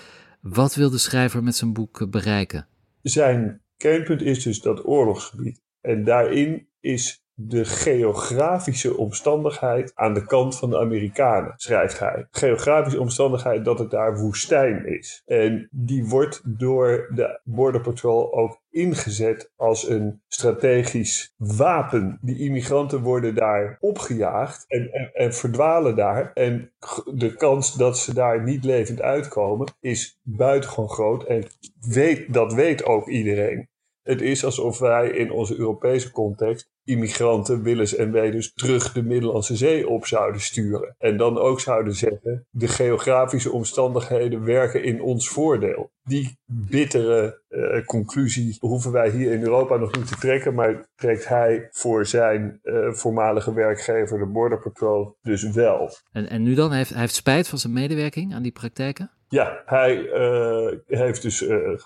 Wat 0.43 0.75
wil 0.75 0.91
de 0.91 0.99
schrijver 0.99 1.43
met 1.43 1.57
zijn 1.57 1.73
boek 1.73 2.11
bereiken? 2.11 2.69
Zijn 3.03 3.63
kernpunt 3.77 4.23
is 4.23 4.43
dus 4.43 4.61
dat 4.61 4.87
oorlogsgebied. 4.87 5.63
En 5.81 6.05
daarin 6.05 6.69
is 6.81 7.22
de 7.35 7.65
geografische 7.65 8.97
omstandigheid 8.97 9.93
aan 9.95 10.15
de 10.15 10.27
kant 10.27 10.59
van 10.59 10.71
de 10.71 10.79
Amerikanen, 10.79 11.53
schrijft 11.57 11.99
hij. 11.99 12.27
Geografische 12.31 13.01
omstandigheid 13.01 13.65
dat 13.65 13.79
het 13.79 13.91
daar 13.91 14.19
woestijn 14.19 14.87
is. 14.87 15.23
En 15.27 15.69
die 15.71 16.09
wordt 16.09 16.43
door 16.45 17.11
de 17.15 17.41
Border 17.45 17.81
Patrol 17.81 18.35
ook 18.35 18.61
ingezet 18.71 19.53
als 19.57 19.89
een 19.89 20.23
strategisch 20.29 21.35
wapen. 21.37 22.19
Die 22.21 22.39
immigranten 22.39 23.01
worden 23.01 23.35
daar 23.35 23.77
opgejaagd 23.81 24.65
en, 24.69 24.93
en, 24.93 25.11
en, 25.13 25.35
verdwalen 25.35 25.97
daar. 25.97 26.31
En 26.35 26.73
de 27.15 27.35
kans 27.35 27.75
dat 27.75 27.99
ze 27.99 28.15
daar 28.15 28.43
niet 28.43 28.65
levend 28.65 29.03
uitkomen 29.03 29.75
is 29.81 30.19
buitengewoon 30.23 30.89
groot. 30.89 31.25
En 31.25 31.45
weet, 31.81 32.33
dat 32.33 32.55
weet 32.55 32.85
ook 32.85 33.09
iedereen. 33.09 33.71
Het 34.03 34.21
is 34.21 34.45
alsof 34.45 34.79
wij 34.79 35.09
in 35.11 35.33
onze 35.33 35.59
Europese 35.59 36.11
context 36.11 36.72
immigranten, 36.85 37.63
willens 37.63 37.95
en 37.95 38.13
wetens, 38.13 38.53
terug 38.53 38.93
de 38.93 39.03
Middellandse 39.03 39.57
Zee 39.57 39.89
op 39.89 40.07
zouden 40.07 40.41
sturen. 40.41 40.95
En 40.99 41.17
dan 41.17 41.39
ook 41.39 41.61
zouden 41.61 41.95
zeggen, 41.95 42.47
de 42.51 42.69
geografische 42.69 43.53
omstandigheden 43.53 44.45
werken 44.45 44.85
in 44.85 45.03
ons 45.03 45.29
voordeel. 45.29 45.91
Die 46.05 46.39
bittere 46.47 47.43
uh, 47.49 47.87
conclusie 47.87 48.57
hoeven 48.61 48.93
wij 48.93 49.11
hier 49.11 49.33
in 49.33 49.43
Europa 49.43 49.77
nog 49.77 49.97
niet 49.97 50.07
te 50.07 50.17
trekken, 50.17 50.55
maar 50.55 50.87
trekt 50.95 51.29
hij 51.29 51.69
voor 51.71 52.07
zijn 52.07 52.61
uh, 52.63 52.93
voormalige 52.93 53.55
werkgever, 53.55 54.19
de 54.19 54.27
Border 54.27 54.59
Patrol, 54.59 55.17
dus 55.23 55.51
wel. 55.51 55.91
En, 56.13 56.29
en 56.29 56.43
nu 56.43 56.55
dan? 56.55 56.73
Heeft, 56.73 56.91
hij 56.91 57.01
heeft 57.01 57.15
spijt 57.15 57.49
van 57.49 57.59
zijn 57.59 57.73
medewerking 57.73 58.35
aan 58.35 58.43
die 58.43 58.53
praktijken? 58.53 59.11
Ja, 59.33 59.63
hij 59.67 59.99
uh, 59.99 60.79
heeft 60.87 61.23
dus 61.23 61.43
uh, 61.43 61.79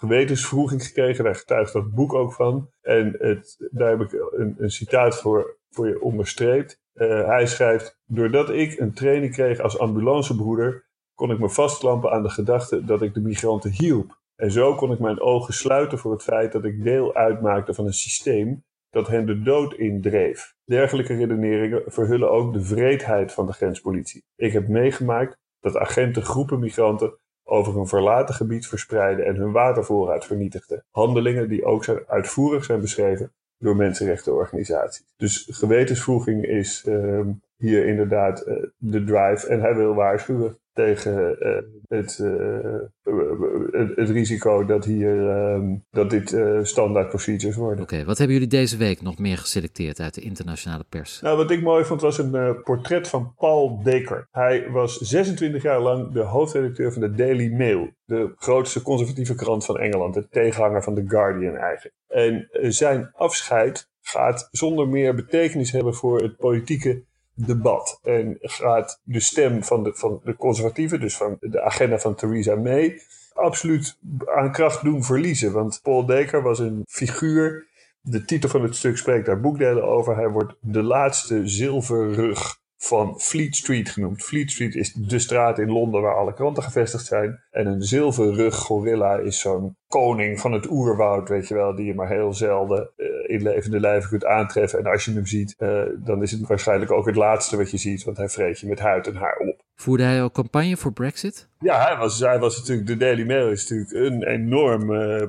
gekregen. 0.80 1.24
Daar 1.24 1.34
getuigt 1.34 1.72
dat 1.72 1.94
boek 1.94 2.14
ook 2.14 2.32
van. 2.32 2.70
En 2.82 3.16
het, 3.18 3.68
daar 3.70 3.90
heb 3.90 4.00
ik 4.00 4.12
een, 4.12 4.54
een 4.58 4.70
citaat 4.70 5.20
voor, 5.20 5.58
voor 5.70 5.88
je 5.88 6.00
onderstreept. 6.00 6.80
Uh, 6.94 7.26
hij 7.26 7.46
schrijft: 7.46 7.98
Doordat 8.06 8.50
ik 8.50 8.78
een 8.78 8.92
training 8.92 9.32
kreeg 9.32 9.60
als 9.60 9.78
ambulancebroeder, 9.78 10.86
kon 11.14 11.30
ik 11.30 11.38
me 11.38 11.50
vastklampen 11.50 12.10
aan 12.10 12.22
de 12.22 12.30
gedachte 12.30 12.84
dat 12.84 13.02
ik 13.02 13.14
de 13.14 13.20
migranten 13.20 13.70
hielp. 13.70 14.20
En 14.36 14.50
zo 14.50 14.74
kon 14.74 14.92
ik 14.92 14.98
mijn 14.98 15.20
ogen 15.20 15.54
sluiten 15.54 15.98
voor 15.98 16.12
het 16.12 16.22
feit 16.22 16.52
dat 16.52 16.64
ik 16.64 16.82
deel 16.82 17.14
uitmaakte 17.14 17.74
van 17.74 17.86
een 17.86 17.92
systeem 17.92 18.64
dat 18.90 19.06
hen 19.06 19.26
de 19.26 19.42
dood 19.42 19.74
indreef. 19.74 20.54
Dergelijke 20.64 21.14
redeneringen 21.14 21.82
verhullen 21.86 22.30
ook 22.30 22.52
de 22.52 22.62
vreedheid 22.62 23.32
van 23.32 23.46
de 23.46 23.52
grenspolitie. 23.52 24.24
Ik 24.36 24.52
heb 24.52 24.68
meegemaakt 24.68 25.36
dat 25.60 25.76
agenten 25.76 26.22
groepen 26.22 26.58
migranten 26.58 27.18
over 27.48 27.76
een 27.76 27.86
verlaten 27.86 28.34
gebied 28.34 28.66
verspreiden 28.66 29.26
en 29.26 29.36
hun 29.36 29.52
watervoorraad 29.52 30.26
vernietigden. 30.26 30.84
Handelingen 30.90 31.48
die 31.48 31.64
ook 31.64 31.84
zijn, 31.84 31.98
uitvoerig 32.06 32.64
zijn 32.64 32.80
beschreven 32.80 33.32
door 33.58 33.76
mensenrechtenorganisaties. 33.76 35.14
Dus 35.16 35.48
gewetensvoeging 35.50 36.44
is 36.44 36.84
uh, 36.88 37.20
hier 37.56 37.86
inderdaad 37.86 38.46
uh, 38.46 38.62
de 38.76 39.04
drive 39.04 39.46
en 39.46 39.60
hij 39.60 39.74
wil 39.74 39.94
waarschuwen. 39.94 40.58
Tegen 40.76 41.36
uh, 41.40 41.56
het, 41.88 42.18
het, 42.18 43.96
het, 43.96 44.10
risico 44.10 44.64
dat, 44.64 44.84
hier, 44.84 45.30
ehm, 45.30 45.74
dat 45.90 46.10
dit 46.10 46.36
standaard 46.62 47.08
procedures 47.08 47.56
worden. 47.56 47.82
Oké, 47.82 48.04
wat 48.04 48.18
hebben 48.18 48.36
jullie 48.36 48.50
deze 48.50 48.76
week 48.76 49.02
nog 49.02 49.18
meer 49.18 49.38
geselecteerd 49.38 50.00
uit 50.00 50.14
de 50.14 50.20
internationale 50.20 50.84
pers? 50.88 51.20
Nou, 51.20 51.36
wat 51.36 51.50
ik 51.50 51.62
mooi 51.62 51.84
vond 51.84 52.00
was 52.00 52.18
een 52.18 52.62
portret 52.62 53.08
van 53.08 53.34
Paul 53.36 53.82
Dekker. 53.82 54.28
Hij 54.30 54.70
was 54.70 54.98
26 54.98 55.62
jaar 55.62 55.80
lang 55.80 56.12
de 56.12 56.22
hoofdredacteur 56.22 56.92
van 56.92 57.02
de 57.02 57.10
Daily 57.10 57.52
Mail. 57.52 57.88
De 58.04 58.32
grootste 58.36 58.82
conservatieve 58.82 59.34
krant 59.34 59.64
van 59.64 59.78
Engeland. 59.78 60.14
De 60.14 60.28
tegenhanger 60.28 60.82
van 60.82 60.94
The 60.94 61.04
Guardian 61.06 61.56
eigenlijk. 61.56 61.94
En 62.08 62.48
zijn 62.72 63.10
afscheid 63.12 63.88
gaat 64.08 64.48
zonder 64.50 64.88
meer 64.88 65.14
betekenis 65.14 65.72
hebben 65.72 65.94
voor 65.94 66.22
het 66.22 66.36
politieke 66.36 67.04
debat. 67.36 68.00
En 68.02 68.38
gaat 68.40 69.00
de 69.02 69.20
stem 69.20 69.64
van 69.64 69.82
de, 69.82 69.94
van 69.94 70.20
de 70.24 70.36
conservatieven, 70.36 71.00
dus 71.00 71.16
van 71.16 71.36
de 71.40 71.62
agenda 71.62 71.98
van 71.98 72.14
Theresa 72.14 72.54
May, 72.54 73.00
absoluut 73.34 73.98
aan 74.34 74.52
kracht 74.52 74.82
doen 74.82 75.04
verliezen. 75.04 75.52
Want 75.52 75.80
Paul 75.82 76.06
Dekker 76.06 76.42
was 76.42 76.58
een 76.58 76.84
figuur. 76.88 77.66
De 78.00 78.24
titel 78.24 78.48
van 78.48 78.62
het 78.62 78.76
stuk 78.76 78.96
spreekt 78.96 79.26
daar 79.26 79.40
boekdelen 79.40 79.84
over. 79.84 80.16
Hij 80.16 80.28
wordt 80.28 80.54
de 80.60 80.82
laatste 80.82 81.48
zilverrug 81.48 82.58
van 82.78 83.20
Fleet 83.20 83.56
Street 83.56 83.90
genoemd. 83.90 84.22
Fleet 84.22 84.50
Street 84.50 84.74
is 84.74 84.92
de 84.92 85.18
straat 85.18 85.58
in 85.58 85.70
Londen 85.70 86.02
waar 86.02 86.16
alle 86.16 86.34
kranten 86.34 86.62
gevestigd 86.62 87.06
zijn. 87.06 87.40
En 87.50 87.66
een 87.66 87.82
zilverrug 87.82 88.56
gorilla 88.56 89.16
is 89.16 89.40
zo'n 89.40 89.76
koning 89.88 90.40
van 90.40 90.52
het 90.52 90.70
oerwoud, 90.70 91.28
weet 91.28 91.48
je 91.48 91.54
wel, 91.54 91.74
die 91.74 91.86
je 91.86 91.94
maar 91.94 92.08
heel 92.08 92.32
zelden 92.32 92.90
uh, 92.96 93.06
in 93.26 93.42
levende 93.42 93.80
lijven 93.80 94.08
kunt 94.08 94.24
aantreffen. 94.24 94.78
En 94.78 94.86
als 94.86 95.04
je 95.04 95.12
hem 95.12 95.26
ziet, 95.26 95.54
uh, 95.58 95.82
dan 96.04 96.22
is 96.22 96.30
het 96.30 96.46
waarschijnlijk 96.46 96.90
ook 96.90 97.06
het 97.06 97.16
laatste 97.16 97.56
wat 97.56 97.70
je 97.70 97.76
ziet, 97.76 98.04
want 98.04 98.16
hij 98.16 98.28
vreet 98.28 98.60
je 98.60 98.66
met 98.66 98.78
huid 98.78 99.06
en 99.06 99.16
haar 99.16 99.36
op. 99.36 99.64
Voerde 99.74 100.04
hij 100.04 100.22
ook 100.22 100.32
campagne 100.32 100.76
voor 100.76 100.92
Brexit? 100.92 101.48
Ja, 101.58 101.86
hij 101.86 101.96
was, 101.96 102.20
hij 102.20 102.38
was 102.38 102.58
natuurlijk, 102.58 102.86
de 102.86 102.96
Daily 102.96 103.26
Mail 103.26 103.50
is 103.50 103.68
natuurlijk 103.68 104.12
een 104.12 104.22
enorm 104.22 104.90
uh, 104.90 105.22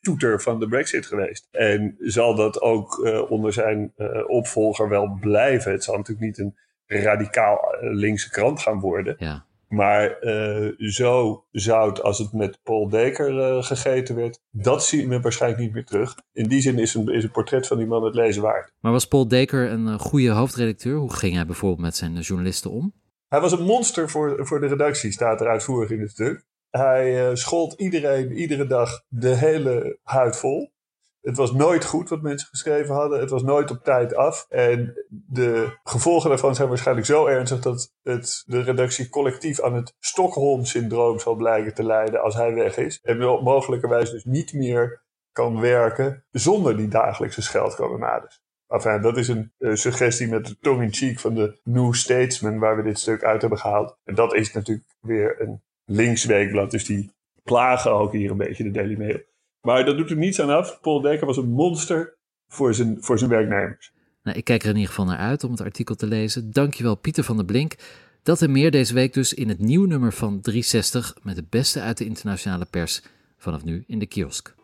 toeter 0.00 0.40
van 0.40 0.60
de 0.60 0.68
Brexit 0.68 1.06
geweest. 1.06 1.48
En 1.50 1.96
zal 1.98 2.34
dat 2.34 2.60
ook 2.60 2.98
uh, 2.98 3.30
onder 3.30 3.52
zijn 3.52 3.92
opvolger 4.26 4.88
wel 4.88 5.18
blijven. 5.20 5.72
Het 5.72 5.84
zal 5.84 5.96
natuurlijk 5.96 6.26
niet 6.26 6.38
een 6.38 6.56
radicaal 6.86 7.58
linkse 7.80 8.30
krant 8.30 8.60
gaan 8.60 8.80
worden. 8.80 9.14
Ja. 9.18 9.46
Maar 9.68 10.16
zo 10.78 11.44
zout 11.50 12.02
als 12.02 12.18
het 12.18 12.32
met 12.32 12.58
Paul 12.62 12.88
Dekker 12.88 13.62
gegeten 13.64 14.16
werd, 14.16 14.40
dat 14.50 14.84
zien 14.84 15.08
we 15.08 15.20
waarschijnlijk 15.20 15.62
niet 15.62 15.72
meer 15.72 15.84
terug. 15.84 16.14
In 16.32 16.48
die 16.48 16.60
zin 16.60 16.78
is 16.78 16.94
een, 16.94 17.08
is 17.08 17.24
een 17.24 17.30
portret 17.30 17.66
van 17.66 17.76
die 17.78 17.86
man 17.86 18.04
het 18.04 18.14
lezen 18.14 18.42
waard. 18.42 18.72
Maar 18.80 18.92
was 18.92 19.06
Paul 19.06 19.28
Dekker 19.28 19.70
een 19.70 19.98
goede 19.98 20.30
hoofdredacteur? 20.30 20.96
Hoe 20.96 21.12
ging 21.12 21.34
hij 21.34 21.46
bijvoorbeeld 21.46 21.80
met 21.80 21.96
zijn 21.96 22.20
journalisten 22.20 22.70
om? 22.70 22.92
Hij 23.28 23.40
was 23.40 23.52
een 23.52 23.64
monster 23.64 24.10
voor, 24.10 24.46
voor 24.46 24.60
de 24.60 24.66
redactie, 24.66 25.12
staat 25.12 25.40
er 25.40 25.48
uitvoerig 25.48 25.90
in 25.90 26.00
het 26.00 26.10
stuk. 26.10 26.44
Hij 26.72 27.28
uh, 27.28 27.34
schold 27.34 27.72
iedereen 27.72 28.32
iedere 28.32 28.66
dag 28.66 29.02
de 29.08 29.34
hele 29.34 29.98
huid 30.02 30.36
vol. 30.36 30.72
Het 31.20 31.36
was 31.36 31.52
nooit 31.52 31.84
goed 31.84 32.08
wat 32.08 32.22
mensen 32.22 32.48
geschreven 32.48 32.94
hadden. 32.94 33.20
Het 33.20 33.30
was 33.30 33.42
nooit 33.42 33.70
op 33.70 33.84
tijd 33.84 34.14
af. 34.14 34.46
En 34.48 35.06
de 35.08 35.78
gevolgen 35.84 36.28
daarvan 36.28 36.54
zijn 36.54 36.68
waarschijnlijk 36.68 37.06
zo 37.06 37.26
ernstig 37.26 37.60
dat 37.60 37.92
het 38.02 38.42
de 38.46 38.62
redactie 38.62 39.08
collectief 39.08 39.60
aan 39.60 39.74
het 39.74 39.94
Stockholm-syndroom 39.98 41.18
zal 41.18 41.34
blijken 41.34 41.74
te 41.74 41.84
leiden 41.84 42.22
als 42.22 42.34
hij 42.34 42.54
weg 42.54 42.76
is. 42.76 43.00
En 43.02 43.18
mogelijkerwijs 43.18 44.10
dus 44.10 44.24
niet 44.24 44.52
meer 44.52 45.02
kan 45.32 45.60
werken 45.60 46.24
zonder 46.30 46.76
die 46.76 46.88
dagelijkse 46.88 47.42
scheldkanonades. 47.42 48.40
Enfin, 48.68 49.02
dat 49.02 49.16
is 49.16 49.28
een 49.28 49.52
uh, 49.58 49.74
suggestie 49.74 50.28
met 50.28 50.46
de 50.46 50.56
tong 50.60 50.82
in 50.82 50.92
cheek 50.92 51.20
van 51.20 51.34
de 51.34 51.60
New 51.64 51.94
Statesman 51.94 52.58
waar 52.58 52.76
we 52.76 52.82
dit 52.82 52.98
stuk 52.98 53.24
uit 53.24 53.40
hebben 53.40 53.58
gehaald. 53.58 53.98
En 54.04 54.14
dat 54.14 54.34
is 54.34 54.52
natuurlijk 54.52 54.96
weer 55.00 55.40
een 55.40 55.62
linksweekblad. 55.84 56.70
Dus 56.70 56.84
die 56.84 57.10
plagen 57.42 57.92
ook 57.92 58.12
hier 58.12 58.30
een 58.30 58.36
beetje 58.36 58.64
de 58.64 58.70
Daily 58.70 58.98
Mail. 58.98 59.20
Maar 59.60 59.84
dat 59.84 59.96
doet 59.96 60.10
er 60.10 60.16
niets 60.16 60.40
aan 60.40 60.50
af. 60.50 60.80
Paul 60.80 61.00
Dekker 61.00 61.26
was 61.26 61.36
een 61.36 61.50
monster 61.50 62.16
voor 62.48 62.74
zijn, 62.74 62.96
voor 63.00 63.18
zijn 63.18 63.30
werknemers. 63.30 63.92
Nou, 64.22 64.36
ik 64.36 64.44
kijk 64.44 64.62
er 64.62 64.68
in 64.68 64.74
ieder 64.74 64.88
geval 64.88 65.04
naar 65.04 65.18
uit 65.18 65.44
om 65.44 65.50
het 65.50 65.60
artikel 65.60 65.94
te 65.94 66.06
lezen. 66.06 66.50
Dankjewel 66.52 66.94
Pieter 66.94 67.24
van 67.24 67.36
der 67.36 67.44
Blink. 67.44 67.74
Dat 68.22 68.42
en 68.42 68.52
meer 68.52 68.70
deze 68.70 68.94
week 68.94 69.14
dus 69.14 69.34
in 69.34 69.48
het 69.48 69.58
nieuwe 69.58 69.86
nummer 69.86 70.12
van 70.12 70.40
360 70.40 71.16
met 71.22 71.36
het 71.36 71.50
beste 71.50 71.80
uit 71.80 71.98
de 71.98 72.04
internationale 72.04 72.64
pers. 72.64 73.02
Vanaf 73.36 73.64
nu 73.64 73.84
in 73.86 73.98
de 73.98 74.06
kiosk. 74.06 74.54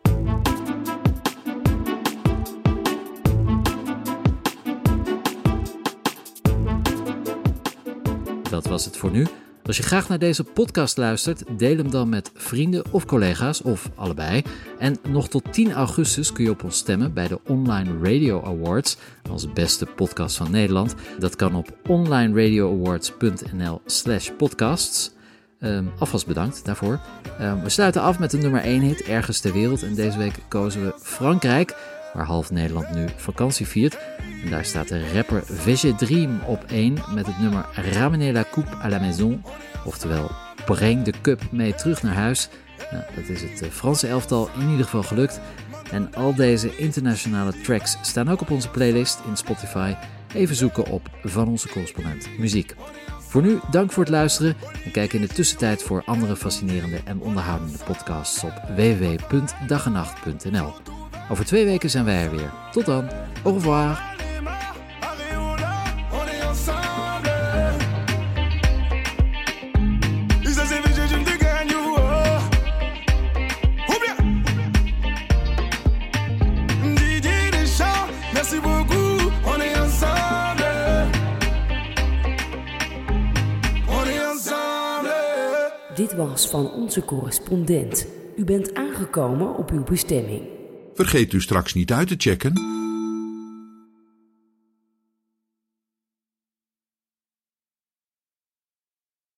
Dat 8.49 8.67
was 8.67 8.85
het 8.85 8.97
voor 8.97 9.11
nu. 9.11 9.27
Als 9.69 9.77
je 9.77 9.83
graag 9.83 10.09
naar 10.09 10.19
deze 10.19 10.43
podcast 10.43 10.97
luistert, 10.97 11.43
deel 11.57 11.77
hem 11.77 11.91
dan 11.91 12.09
met 12.09 12.31
vrienden 12.33 12.83
of 12.91 13.05
collega's, 13.05 13.61
of 13.61 13.89
allebei. 13.95 14.43
En 14.79 14.97
nog 15.09 15.27
tot 15.27 15.53
10 15.53 15.71
augustus 15.71 16.31
kun 16.31 16.43
je 16.43 16.49
op 16.49 16.63
ons 16.63 16.77
stemmen 16.77 17.13
bij 17.13 17.27
de 17.27 17.39
Online 17.47 17.91
Radio 18.01 18.43
Awards 18.43 18.97
als 19.29 19.53
beste 19.53 19.85
podcast 19.85 20.37
van 20.37 20.51
Nederland. 20.51 20.95
Dat 21.19 21.35
kan 21.35 21.55
op 21.55 21.77
onlineradioawards.nl/slash 21.87 24.29
podcasts. 24.37 25.11
Um, 25.59 25.91
alvast 25.99 26.27
bedankt 26.27 26.65
daarvoor. 26.65 26.99
Um, 27.41 27.63
we 27.63 27.69
sluiten 27.69 28.01
af 28.01 28.19
met 28.19 28.31
de 28.31 28.37
nummer 28.37 28.61
1 28.61 28.81
hit 28.81 29.01
ergens 29.01 29.39
ter 29.39 29.53
wereld. 29.53 29.83
En 29.83 29.95
deze 29.95 30.17
week 30.17 30.35
kozen 30.47 30.85
we 30.85 30.93
Frankrijk 31.01 31.75
waar 32.13 32.25
half 32.25 32.51
Nederland 32.51 32.93
nu 32.93 33.05
vakantie 33.15 33.67
viert. 33.67 33.97
Daar 34.45 34.65
staat 34.65 34.87
de 34.87 35.11
rapper 35.13 35.43
VG 35.45 35.95
Dream 35.95 36.39
op 36.45 36.63
1 36.67 36.97
met 37.13 37.25
het 37.25 37.39
nummer 37.39 37.65
Ramener 37.73 38.33
la 38.33 38.45
coupe 38.51 38.75
à 38.75 38.89
la 38.89 38.99
maison. 38.99 39.43
Oftewel, 39.85 40.31
breng 40.65 41.03
de 41.03 41.13
cup 41.21 41.41
mee 41.51 41.75
terug 41.75 42.03
naar 42.03 42.13
huis. 42.13 42.49
Nou, 42.91 43.03
dat 43.15 43.27
is 43.27 43.41
het 43.41 43.61
eh, 43.61 43.69
Franse 43.69 44.07
elftal 44.07 44.49
in 44.59 44.69
ieder 44.69 44.83
geval 44.83 45.03
gelukt. 45.03 45.39
En 45.91 46.13
al 46.13 46.35
deze 46.35 46.77
internationale 46.77 47.61
tracks 47.61 47.97
staan 48.01 48.29
ook 48.29 48.41
op 48.41 48.51
onze 48.51 48.69
playlist 48.69 49.19
in 49.27 49.37
Spotify. 49.37 49.93
Even 50.33 50.55
zoeken 50.55 50.85
op 50.85 51.09
Van 51.23 51.47
Onze 51.47 51.67
Correspondent 51.67 52.37
Muziek. 52.37 52.75
Voor 53.19 53.41
nu, 53.41 53.59
dank 53.71 53.91
voor 53.91 54.03
het 54.03 54.11
luisteren 54.11 54.55
en 54.85 54.91
kijk 54.91 55.13
in 55.13 55.21
de 55.21 55.27
tussentijd 55.27 55.83
voor 55.83 56.03
andere 56.05 56.35
fascinerende 56.35 56.99
en 57.05 57.21
onderhoudende 57.21 57.77
podcasts 57.85 58.43
op 58.43 58.53
www.dagenacht.nl. 58.75 60.73
Over 61.31 61.45
twee 61.45 61.65
weken 61.65 61.89
zijn 61.89 62.05
wij 62.05 62.23
er 62.23 62.31
weer. 62.31 62.51
Tot 62.71 62.85
dan. 62.85 63.09
Au 63.43 63.53
revoir. 63.53 64.08
Van 86.27 86.71
onze 86.71 87.05
correspondent. 87.05 88.07
U 88.35 88.43
bent 88.43 88.73
aangekomen 88.73 89.55
op 89.55 89.71
uw 89.71 89.83
bestemming. 89.83 90.41
Vergeet 90.93 91.33
u 91.33 91.41
straks 91.41 91.73
niet 91.73 91.91
uit 91.91 92.07
te 92.07 92.15
checken 92.17 92.78